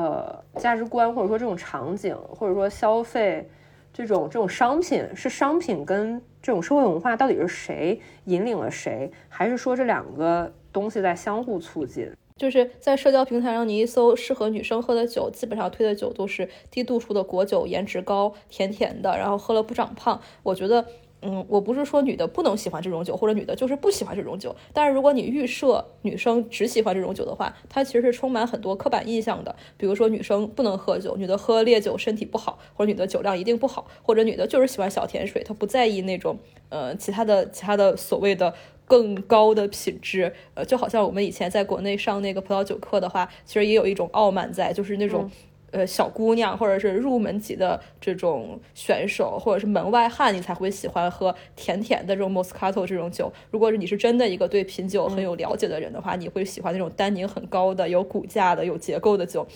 [0.01, 3.47] 呃，价值观或者说这种场景，或者说消费
[3.93, 12.11] 这种这种商品，是商品跟这种社会文化到底是谁引领了谁，还是说这两个东西在相互促进？
[12.35, 20.19] 就是在社交平台上，你一搜适合女生喝的酒，基本上推的酒都是低度数的果酒，颜值高，甜甜的，然后喝了不长胖。
[20.42, 20.87] 我觉得。
[21.23, 24.56] 嗯，我不是说女的不能喜欢这种酒，或者女的就是不喜欢这种酒。
[24.73, 29.54] 但是如果你预设女生只喜欢这种酒的话，它其实是充满很多刻板印象的。
[29.77, 36.38] 比如说女生不能喝酒，女的喝烈酒身体不好，或者女的酒量一定不好，或者女的就是喜欢小甜水，她不在意那种
[36.71, 38.54] 呃其他的其他的所谓的
[38.87, 40.33] 更高的品质。
[40.54, 45.31] 呃，就好像我们以前在国内上那个葡萄酒课的话，其实也有一种傲慢在，就是那种。
[45.71, 53.33] 呃小姑娘或者是入门级的这种选手，或者是门外汉，你才会喜欢喝甜甜的这种 Moscato 这种酒。
[53.50, 59.46] 如果是你是真的一个对品酒很有了解的人的话，你会喜欢那种单宁很高的、有骨架的、有结构的酒。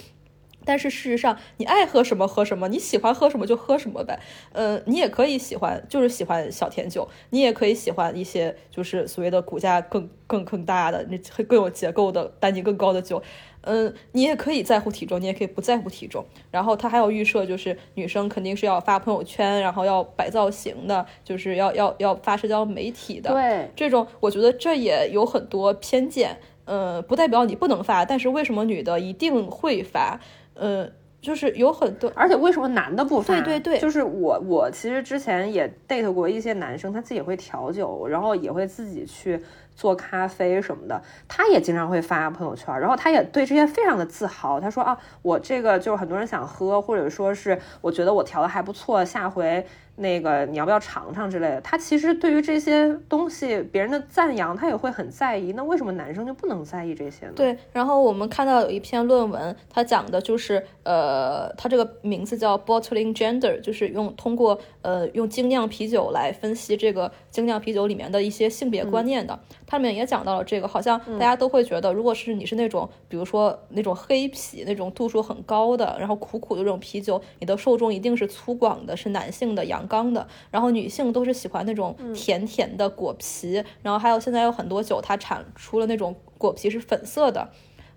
[0.66, 4.18] 但是事实上，你爱喝什么喝什么，你喜欢喝什么就喝什么呗。
[4.52, 13.22] 呃，你也可以喜欢，就是喜欢小甜酒，你也可以喜欢一些就是所谓的骨架更更更大的、那更有结构的、单宁更高的酒。
[13.66, 16.24] 嗯，你也可以在乎体重，你也可以不在乎体重。
[16.50, 23.30] 然后他还有预设，就是女生肯定是要发朋友圈，然后要摆造型的，就是要要要发社交媒体的。
[23.30, 26.38] 对，这种我觉得这也有很多偏见。
[26.66, 30.18] 呃，不代表你不能发，但是为什么女的一定会发？
[30.54, 30.88] 呃，
[31.20, 33.38] 就是有很多，而且为什么男的不发？
[33.42, 39.38] 对对对，就是我我其实之前也 date 过一些男生，他自己会调酒，然后也会自己去
[39.74, 44.60] 做咖啡什么的，他也经常会发朋友圈，然后他也对这些非常的自豪。
[44.60, 49.66] 他说啊，我这个就是很多人想喝，或者说是我觉得我调的还不错，下回。
[49.96, 51.60] 那个你要不要尝尝之类的？
[51.60, 55.52] 他其实对于这些东西别人的赞扬，他也会很在意。
[55.52, 57.32] 那为什么男生就不能在意这些呢？
[57.36, 57.56] 对。
[57.72, 69.38] 然后我们看到有一篇论文，它讲的就是呃，它这个名字叫 Bottling Gender，就是用通过呃用精酿啤酒来分析这个精酿啤酒里面的一些性别观念的。
[69.64, 79.83] 它里面也讲到了这个，好像大家都会觉得，如果是你是那种比如说那种黑啤那种度数很高的，然后苦苦的这种啤酒，你的受众一定是粗犷的，是男性的阳。
[79.86, 87.48] 刚的，然后女性都是喜欢那种甜甜的果皮，然后还有现在有很多酒，它产出了那种果皮是粉色的，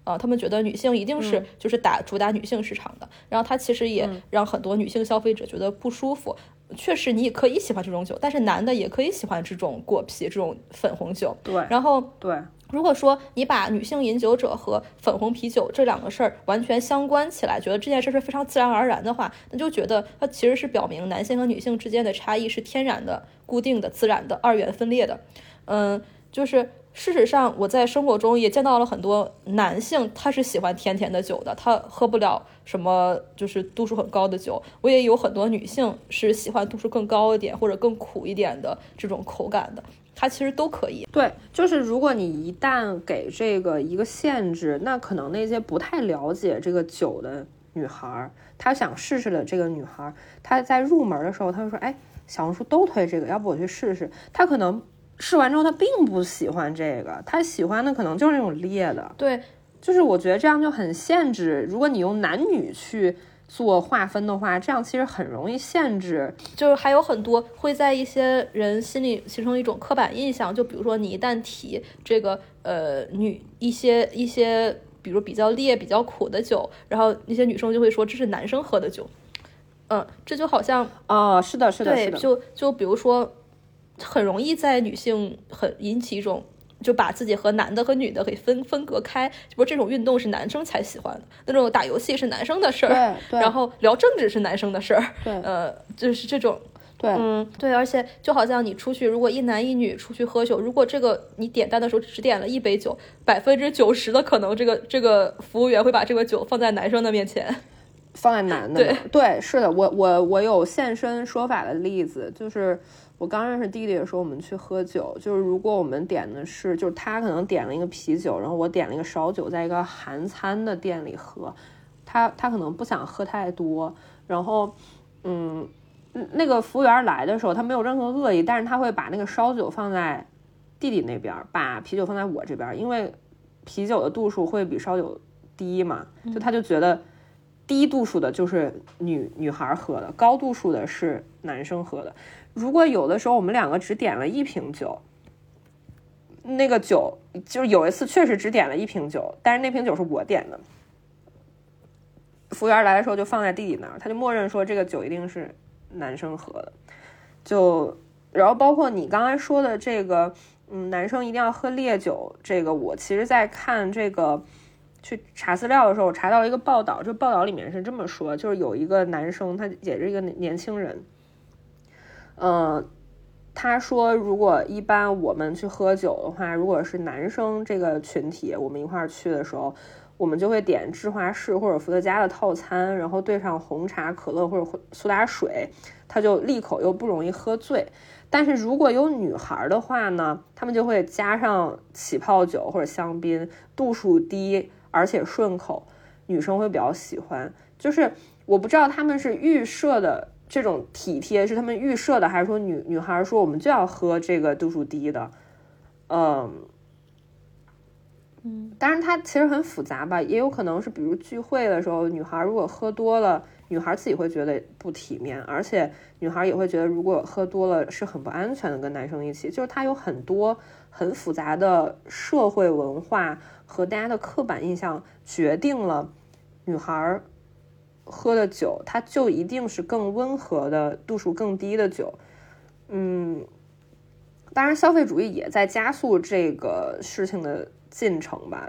[0.04, 6.36] 呃，他们觉得女性一定是就是打主打女性市场的，然后它其实也让很多女性消费者觉得不舒服。
[6.76, 11.36] 确实，你也可以喜欢这种酒，但是男的也可以喜欢这种果皮这种粉红酒。
[11.42, 12.38] 对，然后对。
[12.72, 25.20] 如果说你把女性饮酒者和粉红啤酒这两个事儿完全相关起来，觉得这件事是非常自然而然的话，那就觉得它其实是表明男性和女性之间的差异是天然的、固定的、自然的、二元分裂的。
[25.66, 26.02] 嗯，
[26.32, 34.62] 就是事实上我在生活中也见到了很多男性，他是喜欢甜甜的酒的，他喝不了什么就是度数很高的酒。
[34.82, 39.84] 我也有很多女性是喜欢度数更高一点或者更苦一点的这种口感的。
[40.20, 50.12] 它其实都可以，对，就是如果你一旦给这个一个限制，那可能那些不太了解这个酒的女孩，她想试试的这个女孩，
[50.42, 51.96] 她在入门的时候，她就说，哎，
[52.26, 54.10] 小红书都推这个，要不我去试试。
[54.34, 54.82] 她可能
[55.20, 59.12] 试完之后，她并不喜欢这个，她喜欢的可能就是那种烈的。
[59.18, 59.40] 对，
[59.80, 61.68] 就是我觉得这样就很限制。
[61.70, 63.16] 如果你用男女去。
[63.48, 79.10] 做划分的话，这样其实很容易限制，就是还有很多会在一些人心里形成一种刻板印象，就比如说你一旦提这个呃女一些一些，比如比较烈、比较苦的酒，然后那些女生就会说这是男生喝的酒，
[79.88, 83.34] 嗯，这就好像啊，是的，是的，对，就就比如说
[83.98, 86.44] 很容易在女性很引起一种。
[86.82, 96.60] 就把自己和男的和女的给分分隔开，不是这种运动是男生才喜欢的，那种打游戏是男生的事儿，对，然后聊政治是男生的事儿，对，呃，就是这种，
[96.98, 107.56] 对，嗯，对，而且就好像你出去，如果一男一女出去喝酒，如果这个你点单的时候只点了一杯酒，百分之九十的可能这个这个服务员会把这个酒放在男生的面前，
[108.14, 112.80] 放在男的，对，对，是的，我我我有现身说法的例子，就是。
[113.18, 121.54] 我刚认识弟弟的时候，我们去喝酒，就是如果我们点的是，就是他可能点了一个啤酒，然后我点了一个烧酒，在一个韩餐的店里喝，
[122.06, 123.96] 他他可能不想喝太多，
[124.28, 124.76] 然后，
[125.24, 125.68] 嗯，
[126.34, 130.28] 那个服务员来的时候，他没有任何恶意，但是他会把那个烧酒放在
[130.80, 133.12] 弟弟那边，把啤酒放在我这边，因为
[133.66, 135.20] 啤酒的度数会比烧酒
[135.58, 137.02] 低嘛，就他就觉得
[137.66, 142.16] 低度数的就是女女孩喝的，高度数的是男生喝的。
[142.58, 145.00] 如果有的时候我们两个只点了一瓶酒，
[146.42, 150.60] 那个酒就是有一次确实只点了一瓶酒，但是那瓶酒是我点的。
[152.50, 155.54] 服务员来的时候就放在弟弟那儿，他就默认说这个酒一定是
[155.92, 156.74] 男生喝的。
[157.44, 157.96] 就
[158.32, 160.34] 然后包括你刚才说的这个，
[160.72, 164.44] 嗯，男生一定要喝烈酒，这个我其实在看这个
[165.04, 171.00] 去查资料的时候，我查到一个报道，这报道里面是这么说，就是有一个男生，他也是一个年轻人。
[172.40, 172.88] 嗯，
[173.56, 179.74] 他说，如果一般我们去喝酒的话，如果是男生这个群体，我们一块儿去的时候，
[180.18, 185.70] 我们就会点芝华士或者伏特加的套餐，然后兑上红茶、可乐或者苏打水，
[186.08, 187.88] 他就利口又不容易喝醉。
[188.30, 195.88] 但是如果有女孩的话呢，他们就会加上起泡酒或者香槟，度数低而且顺口，
[196.28, 197.52] 女生会比较喜欢。
[197.80, 198.12] 就是
[198.46, 205.32] 我不知道他们是预设的这种体贴是他们预设的，还是说女女孩说我们就要喝这个度数低的，
[206.08, 206.52] 嗯。
[208.44, 220.58] 嗯，当然它其实很复杂吧，也有可能是，比如聚会的时候，女孩如果喝多了，女孩自己会觉得不体面，而且女孩也会觉得，如果喝多了是很不安全的，跟男生一起，就是它有很多
[220.90, 226.14] 很复杂的社会文化和大家的刻板印象，决定了
[226.64, 227.20] 女孩
[228.10, 232.14] 喝的酒，它就一定是更温和的度数更低的酒，
[232.90, 233.46] 嗯，
[234.54, 237.68] 当然消费主义也在加速这个事情的。
[237.90, 238.68] 进程吧，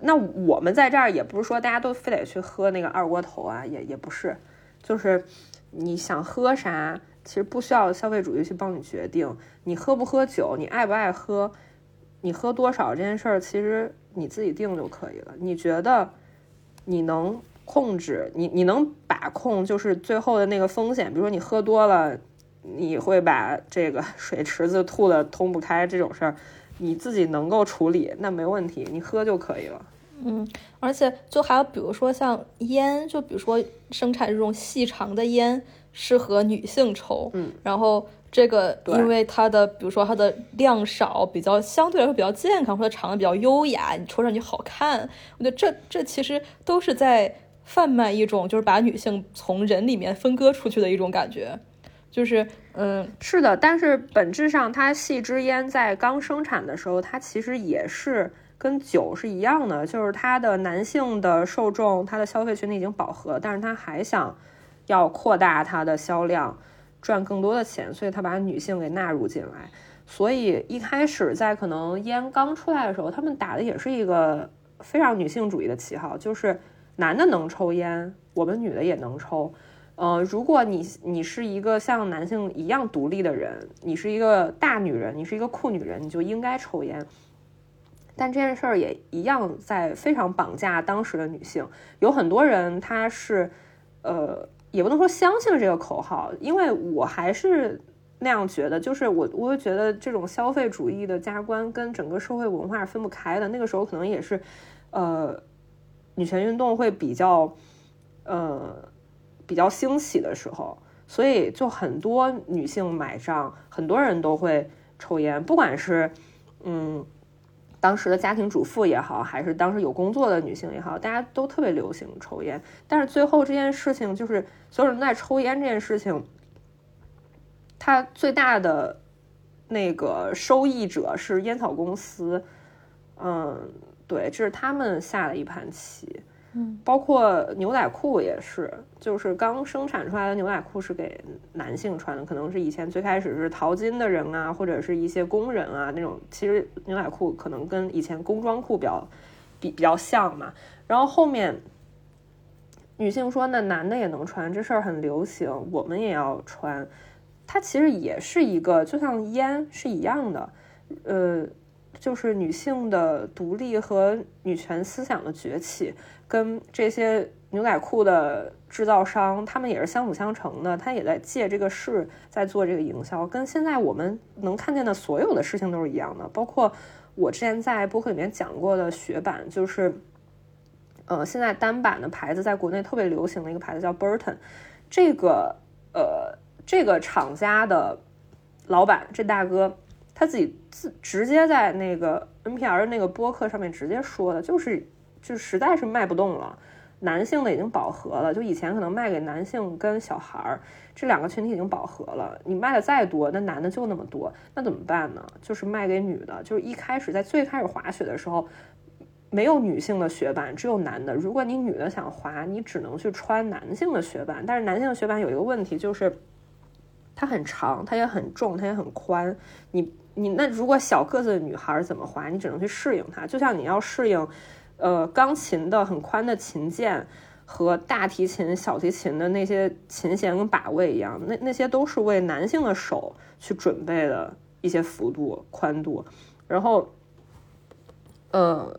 [0.00, 4.36] 那我们在这儿也不是说大家都非得去喝那个二锅头啊，也也不是，
[4.80, 5.24] 就是
[5.72, 9.36] 你想喝啥，其实不需要消费主义去帮你决定。
[9.64, 11.50] 你喝不喝酒，你爱不爱喝，
[12.20, 15.34] 你喝多少这件事儿，其实你自己定就可以了。
[15.38, 16.10] 你觉得
[16.84, 22.18] 你能控制，你你能把控，就是最后的那个风险，比如说你喝多了，
[22.62, 26.36] 你会把这个水池子吐的通不开这种事儿。
[26.82, 29.84] 你自己能够处理，那没问题，你喝就可以了。
[30.24, 30.48] 嗯，
[30.80, 45.06] 而且就还有比如说像烟，就比如说生产这种细长的烟适合女性抽，嗯，然后这个因为它的比如说它的量少，比较相对来说比较健康，或者长得比较优雅，你抽上去好看。
[45.38, 47.34] 我觉得这这其实都是在
[47.70, 51.56] 贩卖一种就是把女性从人里面分割出去的一种感觉。
[52.10, 64.36] 就是，嗯，是的，但是本质上，它细支烟在刚生产的时候，它其实也是跟酒是一样的，就是它的男性的受众，它的消费群体已经饱和，但是它还想
[64.88, 66.58] 要扩大它的销量，
[67.00, 69.70] 赚更多的钱，所以它把女性给纳入进来。
[70.04, 74.50] 所以一开始在可能烟刚出来的时候，他们打的也是一个
[74.80, 76.60] 非常女性主义的旗号，就是
[77.00, 79.50] 男的能抽烟，我们女的也能抽。
[79.96, 87.04] 呃，如果你你是一个像男性一样独立的人，你是一个大女人，你是一个酷女人，你就应该抽烟。
[88.14, 91.66] 但这件事儿也一样在非常绑架当时的女性。
[92.00, 93.50] 有很多人他是，
[94.02, 97.80] 呃，也不能说相信这个口号，因为我还是
[98.18, 103.48] 那样觉得，就是我我会觉得这种消费主义的加观跟整个社会文化是分不开的。
[103.48, 104.38] 那个时候可能也是，
[104.90, 105.42] 呃，
[106.20, 107.52] 女权运动会比较，
[108.24, 108.88] 呃。
[109.46, 116.08] 比较兴起的时候，所以就很多女性买账，很多人都会抽烟，不管是
[116.62, 117.04] 嗯
[117.80, 122.62] 当时的家庭主妇也好，还是当时有工作的女性也好，大家都特别流行抽烟。
[122.86, 126.24] 但是最后这件事情，就是所有人在抽烟这件事情，
[127.76, 129.00] 它最大的
[129.66, 132.44] 那个收益者是烟草公司，
[133.16, 133.68] 嗯，
[134.10, 136.20] 对，这是他们下的一盘棋。
[136.54, 146.18] 嗯，包括牛仔裤也是，就是刚生产出来的牛仔裤是给男性穿的，可能是以前最开始是淘金的人啊，或者是一些工人啊那种。
[146.28, 149.06] 其实牛仔裤可能跟以前工装裤比较
[149.60, 150.52] 比比较像嘛。
[150.88, 151.54] 然后后面
[152.96, 156.84] 女性说，那男的也能穿，这事儿很流行，我们也要穿。
[157.46, 160.50] 它其实也是一个，就像烟是一样的，
[161.04, 161.46] 呃，
[162.00, 165.94] 就是女性的独立和女权思想的崛起。
[166.26, 170.78] 跟这些牛仔裤的制造商，他们也是相辅相成的。
[170.78, 176.28] 他也在借这个势在做这个营销，跟现在我们能看见的所有的事情都是一样的。
[176.28, 176.72] 包括
[177.16, 179.92] 我之前在播客里面讲过的雪板，就是，
[181.06, 184.36] 呃，现在单板的牌子在国内特别流行的一个牌子叫 Burton。
[184.88, 185.56] 这个
[185.92, 187.98] 呃，这个厂家的
[188.68, 189.76] 老板这大哥
[190.20, 194.86] 他自己自直接在那个 NPR 的那个播客上面直接说的，就是。
[195.22, 196.58] 就实在是卖不动了，
[196.98, 198.32] 男性的已经饱和了。
[198.32, 200.60] 就以前可能卖给男性跟小孩儿
[200.94, 205.22] 这两个群体已经饱和了，你卖的再多，那男的就那么多，那怎么办呢？
[205.42, 206.42] 就是卖给女的。
[206.42, 208.48] 就是一开始在最开始滑雪的时候，
[209.28, 211.14] 没有女性的雪板，只有男的。
[211.14, 214.42] 如果你女的想滑，你只能去穿男性的雪板。
[214.46, 216.18] 但是男性的雪板有一个问题，就是
[217.14, 219.36] 它很长，它也很重，它也很宽。
[219.70, 222.28] 你你那如果小个子的女孩怎么滑？
[222.28, 224.26] 你只能去适应它，就像你要适应。
[224.82, 227.06] 呃，钢琴的很宽的琴键
[227.44, 236.02] 和大提琴、小提琴的那些琴弦跟把位一样，那那些都是为男性的手去准备的一些幅度、宽度。
[236.48, 236.94] 然后，
[238.30, 238.74] 呃，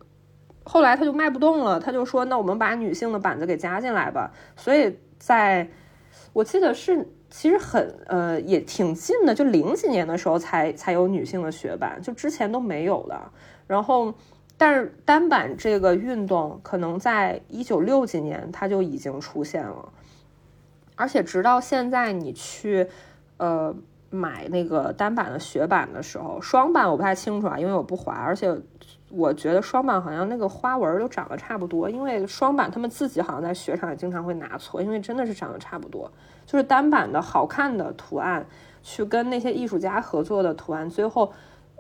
[0.64, 5.70] 后来他就卖不动了，他就说：“那我们把女性的板子给加进来吧。”所以，在
[6.34, 13.20] 我记得是其实很呃也挺近的，就零几年的时候才才有女性的雪板，就之前都没有的。
[13.66, 14.14] 然后。
[14.58, 19.92] 但是单板这个运动可能在一九六几年它就已经出现了，
[20.96, 22.88] 而且直到现在你去
[23.38, 23.76] 呃
[24.12, 28.56] 买那个单板的雪板的时候，双板我不太清楚啊，因为我不滑，而且
[29.10, 36.12] 我觉得双板好像那个花纹都长得差不多，因为双板他们自己好像在雪场也经常会拿错，因为真的是长得差不多，
[36.46, 38.46] 就是单板的好看的图案
[38.82, 41.32] 去跟那些艺术家合作的图案，最后。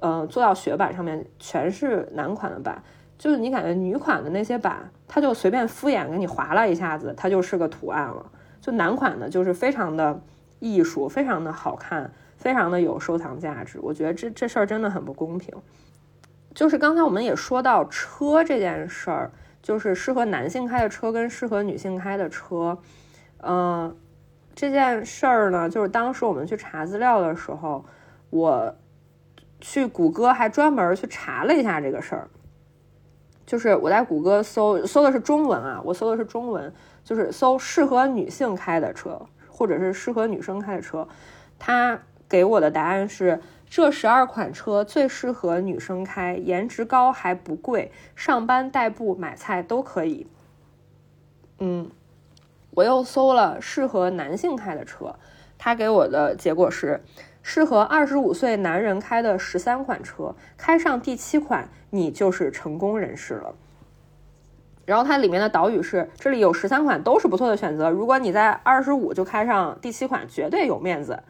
[0.03, 2.81] 呃，做到雪板上面全是男款的板，
[3.19, 8.25] 就是你感觉女款的那些板，它就随便敷衍给你划了一下子，它就是个图案了。
[8.59, 10.19] 就男款的，就是非常的
[10.57, 13.77] 艺术，非常的好看，非常的有收藏价值。
[13.79, 15.53] 我觉得这这事儿真的很不公平。
[16.55, 19.31] 就是刚才我们也说到车这件事儿，
[19.61, 22.75] 就是适合男性开的车跟适合女性开的车，
[23.43, 23.95] 嗯，
[24.55, 27.85] 这件事儿呢，就是当时我们去查资料的时候，
[28.29, 28.75] 我。
[29.63, 32.27] 去谷歌还专门去查了一下这个事儿，
[33.45, 36.73] 就是我在谷歌搜搜的是中文啊，我搜的是中文，
[37.03, 41.07] 就是搜适合女性开的车，或者是适合女生开的车，
[41.59, 43.39] 他给我的答案是
[43.69, 50.25] 这十二款车最适合女生开，颜值高还不贵，上班代步买菜都可以。
[51.59, 51.91] 嗯，
[52.71, 55.15] 我又搜了适合男性开的车，
[55.57, 57.01] 他给我的结果是。
[57.43, 63.55] 适合二十五岁男人开的十三款车，开上第七款，你就是成功人士了。
[64.85, 71.23] 然后它里面的导语是：这里有十三款都是不错的选择，如果你在二十五就开上第七款，绝对有面子。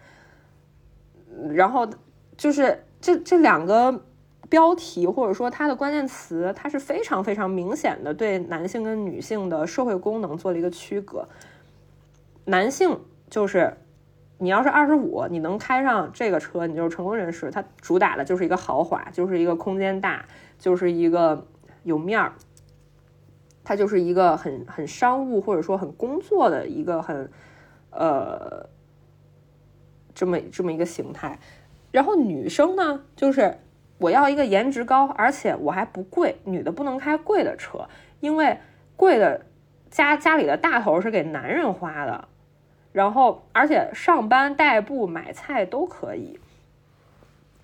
[1.54, 1.88] 然后
[2.36, 4.04] 就是这这两个
[4.52, 11.28] 标题或者说它的关键词，它是非常非常明显的对男性跟女性的社会功能做了一个区隔。
[12.46, 13.00] 男性
[13.30, 13.78] 就是。
[14.44, 17.52] 你要是二十五，你能开上这个车，你就是成功人士。
[17.52, 20.26] 它主打的就是一个豪华，就是一个空间大，
[20.58, 21.46] 就是一个
[21.84, 22.34] 有面儿。
[23.64, 27.30] 它就是一个很很商务或者说很工作的一个很
[27.92, 28.68] 呃
[30.16, 31.40] 这么这么一个形态。
[31.92, 33.60] 然后女生呢，就是
[34.02, 36.36] 我要一个颜值高，而且我还不贵。
[36.44, 37.88] 女的不能开贵的车，
[38.20, 38.58] 因为
[38.98, 39.46] 贵的
[39.92, 42.28] 家家里的大头是给男人花的。
[42.92, 46.40] 然后，而且上班代步买菜都可以，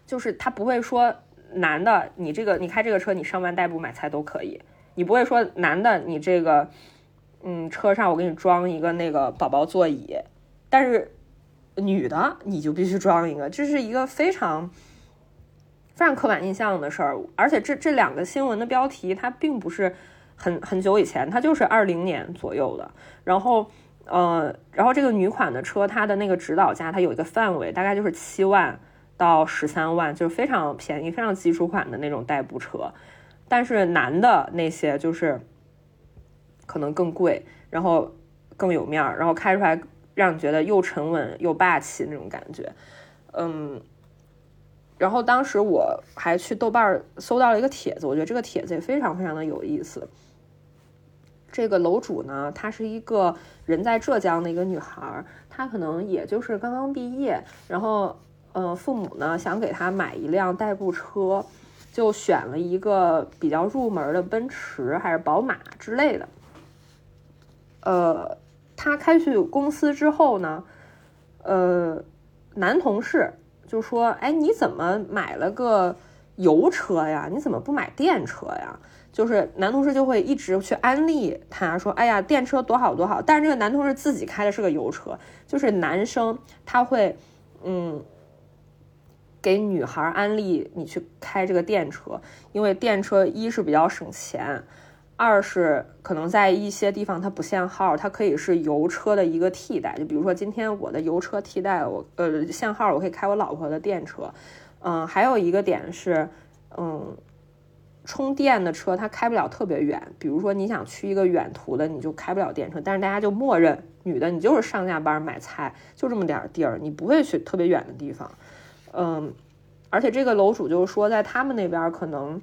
[0.06, 1.16] 就是他不会说
[1.54, 4.62] 男的，你这个你开这个车，你上班代步买菜都可以。
[4.96, 6.70] 你不会说男的，你这个
[7.44, 10.16] 嗯车上我给你装一个那个宝宝座椅，
[10.70, 11.12] 但是
[11.76, 14.70] 女的你就必须装一个，这是一个非常
[15.98, 17.18] 非常刻板印象的事儿。
[17.36, 19.94] 而且这这两个新闻的标题，它并不是
[20.38, 22.90] 很很久以前，它就是二零年左右的，
[23.26, 23.70] 然后。
[24.10, 28.80] 呃，然后这个女款的车，它的那个指导价，它有一个范围，大概就是七万
[29.18, 32.94] 到十三万，就是非常便宜、非常基础款的那种代步车。
[33.50, 35.42] 但是男的那些就是
[36.66, 38.16] 可能更贵，然后
[38.56, 39.78] 更有面儿，然后开出来
[40.16, 42.72] 让你觉得又沉稳又霸气那种感觉。
[43.34, 43.82] 嗯，
[44.98, 50.08] 然后当时我还去豆瓣搜到了一个帖子，我觉得这个帖子也非常非常的有意思。
[51.52, 53.36] 这个楼主呢，她是一个
[53.66, 58.18] 人在浙江的一个女孩，她可能也就是刚刚毕业，然后，
[58.54, 61.46] 呃，父母呢想给她买一辆代步车，
[61.94, 66.28] 就选了一个比较入门的奔驰还是宝马之类的。
[67.82, 68.38] 呃，
[68.76, 70.64] 她开去公司之后呢，
[71.44, 72.04] 呃，
[72.56, 73.34] 男同事
[73.68, 75.96] 就说：“哎，你怎么买了个
[76.38, 77.30] 油车呀？
[77.32, 78.80] 你怎么不买电车呀？”
[79.12, 85.18] 就是男同事就会一直去安利他说：“哎呀，电车多好多好。”但是这个男同事自己开的是个油车。
[85.48, 87.18] 就是男生他会，
[87.64, 88.04] 嗯，
[89.42, 94.64] 给女孩安利你去开这个电车，因为电车一是比较省钱，
[95.18, 99.94] 二是可能在一些地方它不限号，它可以是油车的一个替代。
[99.98, 104.34] 就比如说今天我的油车替代我呃限号，我可以开我老婆的电车。
[104.80, 106.30] 嗯，还有一个点是，
[106.78, 107.18] 嗯。
[108.10, 112.80] 充电的车它开不了特别远，比如说你想去一个远途的，你就开不了电车。
[112.80, 118.32] 但是大家就默认女的你就是上下班买菜就这么点地儿，你不会去特别远的地方。
[118.94, 119.34] 嗯，
[119.90, 122.42] 而且这个楼主就是说，在他们那边可能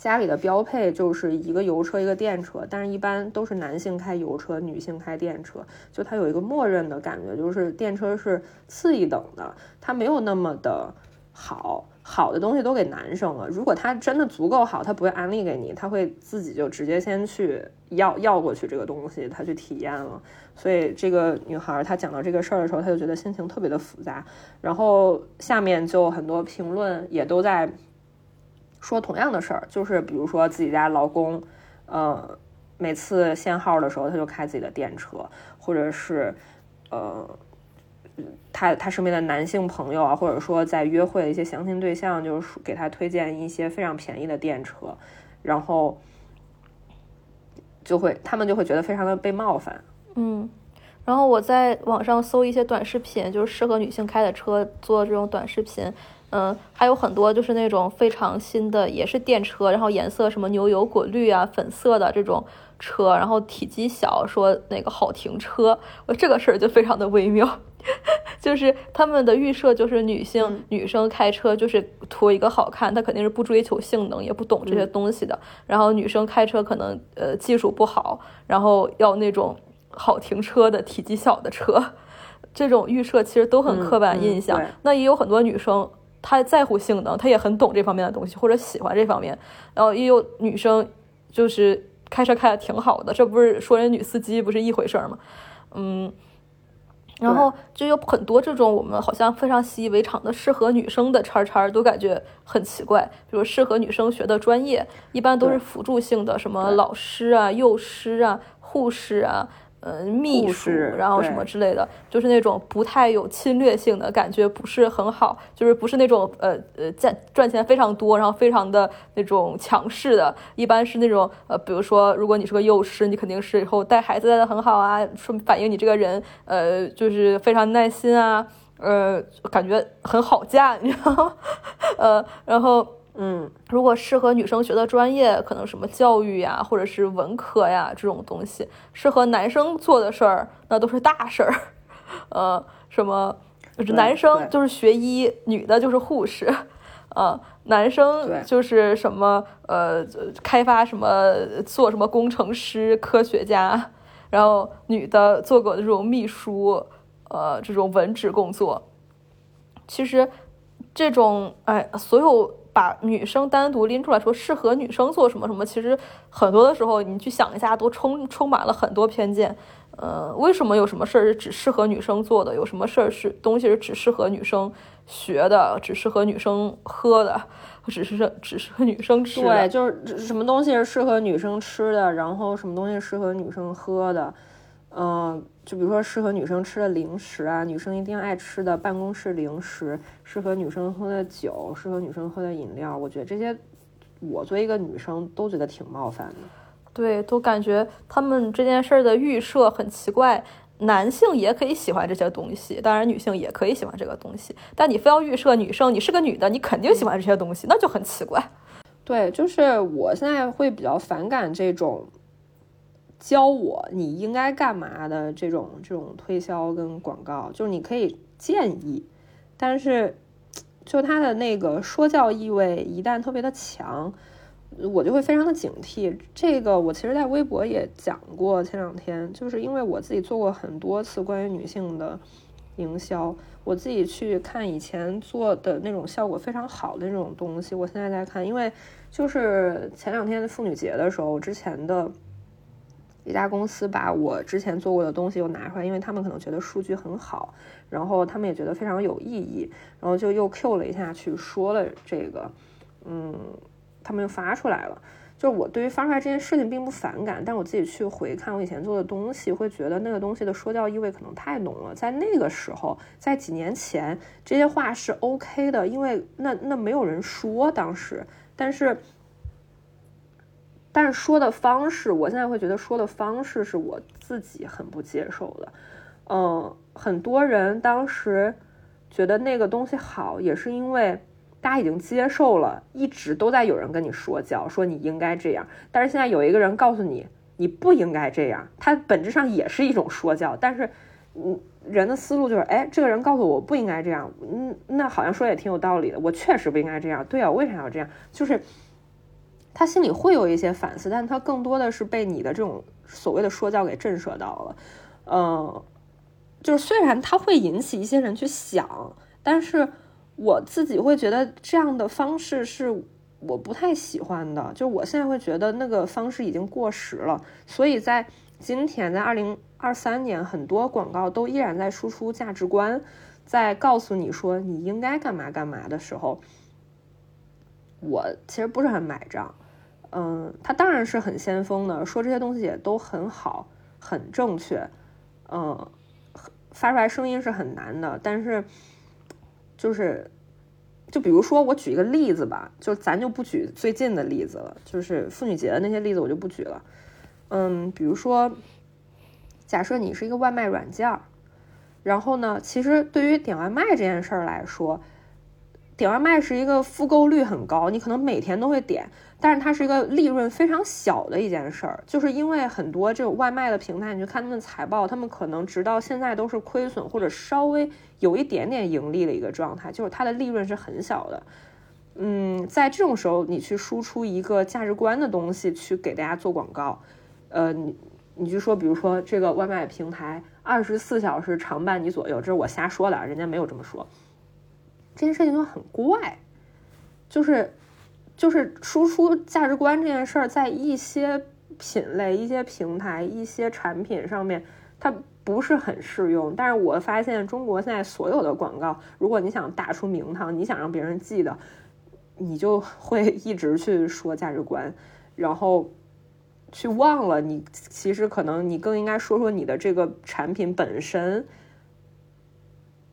[0.00, 5.60] 家里的标配就是一个油车一个电车，但是一般都是男性开油车，女性开电车，
[5.92, 10.90] 就它有一个默认的感觉，就是电车是次一等的，它没有那么的
[11.32, 11.84] 好。
[12.02, 13.46] 好的东西都给男生了。
[13.46, 20.20] 如果他真的足够好，他不会安利给你，他会自己就直接先去要要过去这个东西，他去体验了。
[20.56, 24.24] 所以这个女孩她讲到这个事儿的时候，她就觉得心情特别的复杂。
[24.60, 27.70] 然后下面就很多评论也都在
[28.80, 31.42] 说同样的事儿，就是比如说自己家老公，
[31.86, 32.38] 呃，
[32.78, 35.28] 每次限号的时候他就开自己的电车，
[35.58, 36.34] 或者是
[36.90, 37.28] 呃，
[38.52, 44.96] 他他身边的男性朋友啊，或者说在约会的一些相亲对象，就是给他推荐一些非常便宜的电车，
[45.42, 46.00] 然后
[47.84, 49.84] 就会他们就会觉得非常的被冒犯。
[50.14, 50.48] 嗯，
[51.04, 55.92] 然后我在网上搜一些短视频，就是适合女性开的车做这种短视频。
[56.30, 62.44] 嗯，还有很多就是那种非常新的，也是电车，然后颜色什么牛油果绿啊、粉色的这种
[62.78, 67.58] 车，然后体积小，说那个好停车，我这个事儿就非常的微妙，
[68.40, 79.56] 就是他们的预设就是女性女生开车就是图一个好看，她肯定是不追求性能，也不懂这些东西的，然后女生开车可能呃技术不好，然后要那种
[79.90, 81.82] 好停车的体积小的车，
[82.54, 85.90] 这种预设其实都很刻板印象，那也有很多女生。
[86.22, 89.38] 他在乎性能，他也很懂这方面的东西，或者喜欢这方面。
[89.74, 90.88] 然后也有女生
[91.30, 95.18] 就是开车开的挺好的，这不是说人女司机不是一回事儿吗？
[95.74, 96.12] 嗯，
[97.20, 103.08] 然后就有很多这种我们好像非常习以为常的适合女生的叉叉，都感觉很奇怪。
[103.30, 109.48] 比如适合女生学的专业，一般都是辅助性的，什么老师啊、幼师啊、护士啊。
[109.80, 128.46] 呃，秘书，然后什么之类的，就是那种不太有侵略性的感觉，不是很好，就是不是那种呃呃赚赚钱非常多，然后非常的那种强势的，一般是那种呃，比如说，如果你是个幼师，你肯定是以后带孩子带的很好啊，说反映你这个人呃就是非常耐心啊，
[128.78, 131.32] 呃，感觉很好嫁，你知道吗？
[131.96, 132.86] 呃，然后。
[133.14, 141.52] 嗯，如果适合女生学的专业，可能什么教育呀，或者是文科呀这种东西，适合男生做的事儿，那都是大事儿。
[142.30, 143.36] 呃，什么
[143.88, 146.52] 男生就是学医，女的就是护士。
[147.16, 150.06] 呃，男生就是什么呃，
[150.42, 151.34] 开发什么，
[151.66, 153.90] 做什么工程师、科学家。
[154.30, 156.86] 然后女的做过这种秘书，
[157.28, 158.88] 呃，这种文职工作。
[159.88, 160.30] 其实
[160.94, 162.54] 这种哎，所有。
[162.72, 165.98] 把女生单独拎出来说适合女生做什么什么，其实
[166.28, 169.56] 很多的时候你去想一下，都充充满了很多偏见。
[169.96, 172.54] 呃，为什么有什么事儿是只适合女生做的？
[172.54, 174.72] 有什么事儿是东西是只适合女生
[175.04, 175.78] 学的？
[175.82, 177.38] 只适合女生喝的？
[177.86, 179.42] 只是只适合女生吃？
[179.42, 184.32] 对，就是什么东西是适合女生吃的，然后什么东西适合女生喝的？
[184.92, 193.56] 嗯，就比如说适合女生吃的零食啊，女生一定爱吃的办公室零食，适合女生喝的酒，适合女生喝的饮料，我觉得这些，
[194.18, 196.34] 我作为一个女生都觉得挺冒犯的。
[196.92, 200.42] 对，都感觉他们这件事儿的预设很奇怪。
[200.82, 208.42] 男性也可以喜欢这些东西，当然女性也可以喜欢这个东西，但你非要预设女生，你是个女的，你肯定喜欢这些东西，那就很奇怪。
[209.04, 212.08] 对，就是我现在会比较反感这种。
[213.20, 219.04] 教我你应该干嘛的这种这种推销跟广告，就是你可以建议，
[219.58, 220.16] 但是
[220.86, 224.10] 就他的那个说教意味一旦特别的强，
[224.94, 226.16] 我就会非常的警惕。
[226.34, 232.18] 这个我其实在微博也讲过，前两天就是因为我自己做过很多次关于女性的
[232.76, 238.72] 营销，我自己去看以前做的那种效果非常好的那种东西，我现在在看，因为
[239.10, 242.10] 就是前两天妇女节的时候，之前的。
[243.30, 247.54] 一家公司把我之前做过的东西又拿出来，因为他们可能觉得数据很好，
[247.88, 249.70] 然后他们也觉得非常有意义，
[250.00, 252.50] 然后就又 Q 了一下去说了这个，
[253.06, 253.34] 嗯，
[254.04, 255.00] 他们又发出来了。
[255.38, 261.94] 就是我对于发出来这件事情并不反感，但我自己去回看我以前做的东西，会觉得那个东西的说教意味可能太浓了。
[261.94, 268.98] 在那个时候，在几年前，这些话是 OK 的，因为那那没有人说当时，但是。
[270.92, 275.72] 但是说的方式，我现在会觉得说的方式是我自己很不接受的。
[276.28, 278.52] 嗯，很多人当时
[279.08, 281.16] 觉得那个东西好，也是因为
[281.60, 285.64] 大家已经接受了，一直都在有人跟你说教，说你应该这样。
[285.92, 287.26] 但是现在有一个人告诉你
[287.56, 290.56] 你不应该这样，它本质上也是一种说教。
[290.56, 290.90] 但是，
[291.34, 291.56] 嗯，
[291.88, 297.24] 人的思路就是，哎，这个人告诉我不应该这样，嗯，那好像说也挺有道理的，我确实不应该这样。
[297.26, 298.08] 对啊，为啥要这样？
[298.32, 298.60] 就是。
[299.72, 304.76] 他心里会有一些反思，但他更多的是被你的这种所谓的说教给震慑到了。
[305.26, 305.82] 嗯，
[306.62, 309.88] 就是虽然他会引起一些人去想，但是
[310.36, 313.02] 我自己会觉得这样的方式是
[313.38, 314.72] 我不太喜欢的。
[314.74, 317.40] 就我现在会觉得那个方式已经过时了。
[317.66, 318.26] 所以在
[318.58, 323.00] 今天，在二零二三年，很多广告都依然在输出价值观，
[323.46, 326.40] 在告诉你说你应该干嘛干嘛的时候。
[328.00, 329.54] 我其实不是很买账。
[330.12, 334.88] 嗯，他当然是很先锋的，说这些东西也都很好，很正确。
[335.50, 335.88] 嗯，
[336.72, 338.64] 发出来声音是很难的，但是
[339.76, 340.30] 就是，
[341.10, 346.82] 就比如说我举一个例子吧，就咱就不举最近的例子了，就是妇女节的那些例子我就不举了。
[347.48, 348.52] 嗯，比如说，
[349.66, 351.22] 假设你是一个外卖软件儿，
[352.02, 355.00] 然后呢，其实对于点外卖这件事儿来说，
[356.00, 359.06] 点外卖是一个复购率很高，你可能每天都会点。
[359.38, 371.42] 但是它是一个利润非常小的一件事儿，就是因为很多这种外卖的平台，你去看他们财报，他们可能直到现在都是亏损或者稍微有一点点盈利的一个状态，就是它的利润是很小的。
[372.14, 376.98] 嗯，在这种时候，你去输出一个价值观的东西去给大家做广告，
[377.50, 377.94] 呃，你
[378.34, 384.06] 你就说，比如说这个外卖平台二十四小时常伴你左右，这是我瞎说的，人家没有这么说。
[385.20, 386.38] 这件事情就很怪，
[387.28, 387.70] 就是。
[388.36, 391.44] 就是输出价值观这件事儿，在一些
[391.76, 394.64] 品类、一些平台、一些产品上面，
[394.98, 395.12] 它
[395.44, 396.54] 不是很适用。
[396.56, 401.54] 但是我发现中国现在所有的广告，如果你想打出名堂，你想让别人记得，
[402.38, 404.90] 你就会一直去说价值观，
[405.36, 405.90] 然后
[406.72, 411.46] 去忘了你其实可能你更应该说说你的这个产品本身。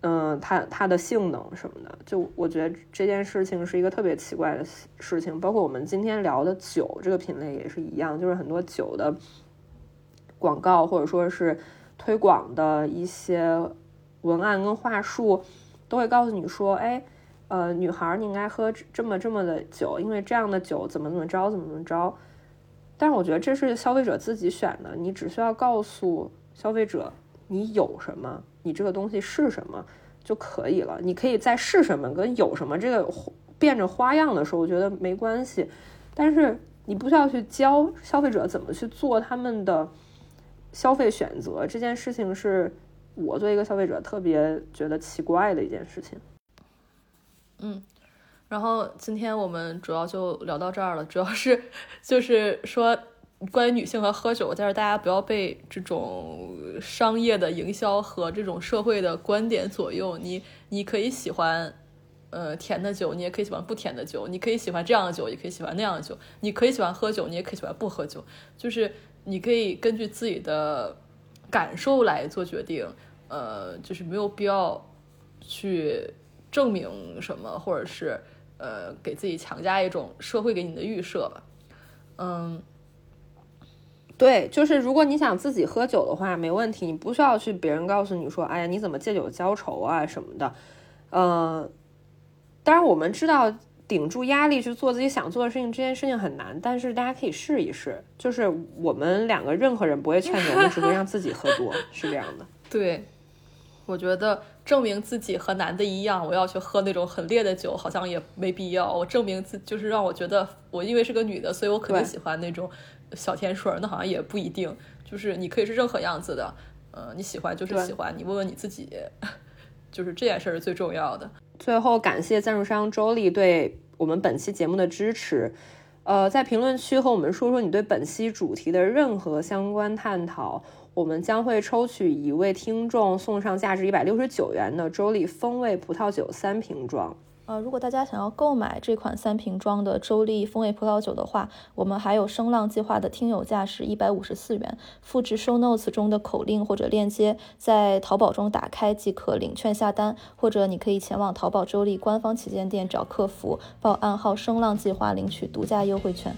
[0.02, 4.64] 嗯，它它的性能什么的，就我觉得这件事情是一个特别奇怪的
[5.00, 5.40] 事情。
[5.40, 9.16] 包括我们今天聊的酒这个品类也是一样，就是很多酒的
[10.38, 11.60] 广告或者说是
[11.98, 13.60] 推广的一些
[14.22, 15.44] 文案跟话术，
[15.90, 17.04] 都会告诉你说，哎，
[17.48, 22.14] 呃，女孩你应该喝这么这么的酒，因为这样的酒怎么怎么着怎么怎么着。
[23.00, 27.12] 但是我觉得这是消费者自己选的，你只需要告诉消费者
[27.48, 28.44] 你有什么。
[28.64, 29.86] 你这个东西是什么
[30.24, 31.00] 就可以了。
[31.02, 33.10] 你可以在是什么跟有什么这个
[33.58, 35.70] 变着花样的时候，我觉得没关系。
[36.14, 39.88] 但是你不需要去教消费者怎么去做他们的
[40.74, 41.66] 消费选择。
[41.66, 42.76] 这件事情是
[43.16, 46.20] 我作为一个消费者特别觉得奇怪的一件事情。
[47.60, 47.82] 嗯，
[48.50, 51.64] 然后今天我们主要就聊到这儿了，主要是
[52.04, 52.98] 就是说。
[53.52, 60.18] 关于女性和喝酒，但是大家不要被这种商业的营销和这种社会的观点左右。
[60.18, 61.72] 你你可以喜欢，
[62.32, 68.26] 呃，甜的酒，你也可以喜欢不甜的酒；你可以喜欢这样的酒，也可以喜欢那样的酒；你可以喜欢喝酒，你也可以喜欢不喝酒。
[68.58, 68.92] 就是
[69.24, 70.98] 你可以根据自己的
[71.52, 72.88] 感受来做决定，
[73.28, 74.84] 呃，就是没有必要
[75.40, 76.12] 去
[76.52, 78.20] 证明什么，或者是
[78.58, 81.44] 呃给自己强加一种社会给你的预设吧，
[82.18, 82.60] 嗯。
[84.18, 90.52] 对，就是如果你想自己喝酒的话，没问题，你不需要去别人告诉你说，哎呀，你怎么借酒浇愁啊什么的。
[91.12, 91.70] 呃，
[92.64, 93.54] 当然我们知道
[93.88, 98.04] 顶住压力去做自己想做的事情，这件事情很难，但是大家可以试一试。
[98.18, 102.46] 就是我们两个任何人不会劝你，我们只会让自己喝多， 是这样的。
[102.72, 103.06] 对，
[103.86, 108.92] 我觉得证明自己和男的一样，我要去喝那种很烈的酒，好像也没必要。
[108.92, 112.68] 我证明自就是让我觉得，我因为是个女的，所以我肯定喜欢那种。
[113.14, 116.54] 小甜水儿，那好像也不一定，就是你可以是任何样子的，
[116.92, 118.90] 呃，你喜欢就是喜欢，你问问你自己，
[119.92, 121.30] 就是这件事儿是最重要的。
[121.58, 125.54] 最后感谢赞助商周丽对我们本期节目的支持，
[126.04, 137.16] 呃，在评论区和我们说说你对本期主题的任何相关探讨，我们将会抽取一位听众送上价值一百六十九元的周丽风味葡萄酒三瓶装。
[137.48, 156.36] 呃，如果大家想要购买这款三瓶装的周立风味葡萄酒的话，我们还有声浪计划的听友价是一百五十四元，复制 show notes 中的口令或者链接，在淘宝中打开即可领券下单，或者你可以前往淘宝周立官方旗舰店找客服报暗号声浪计划领取独家优惠券。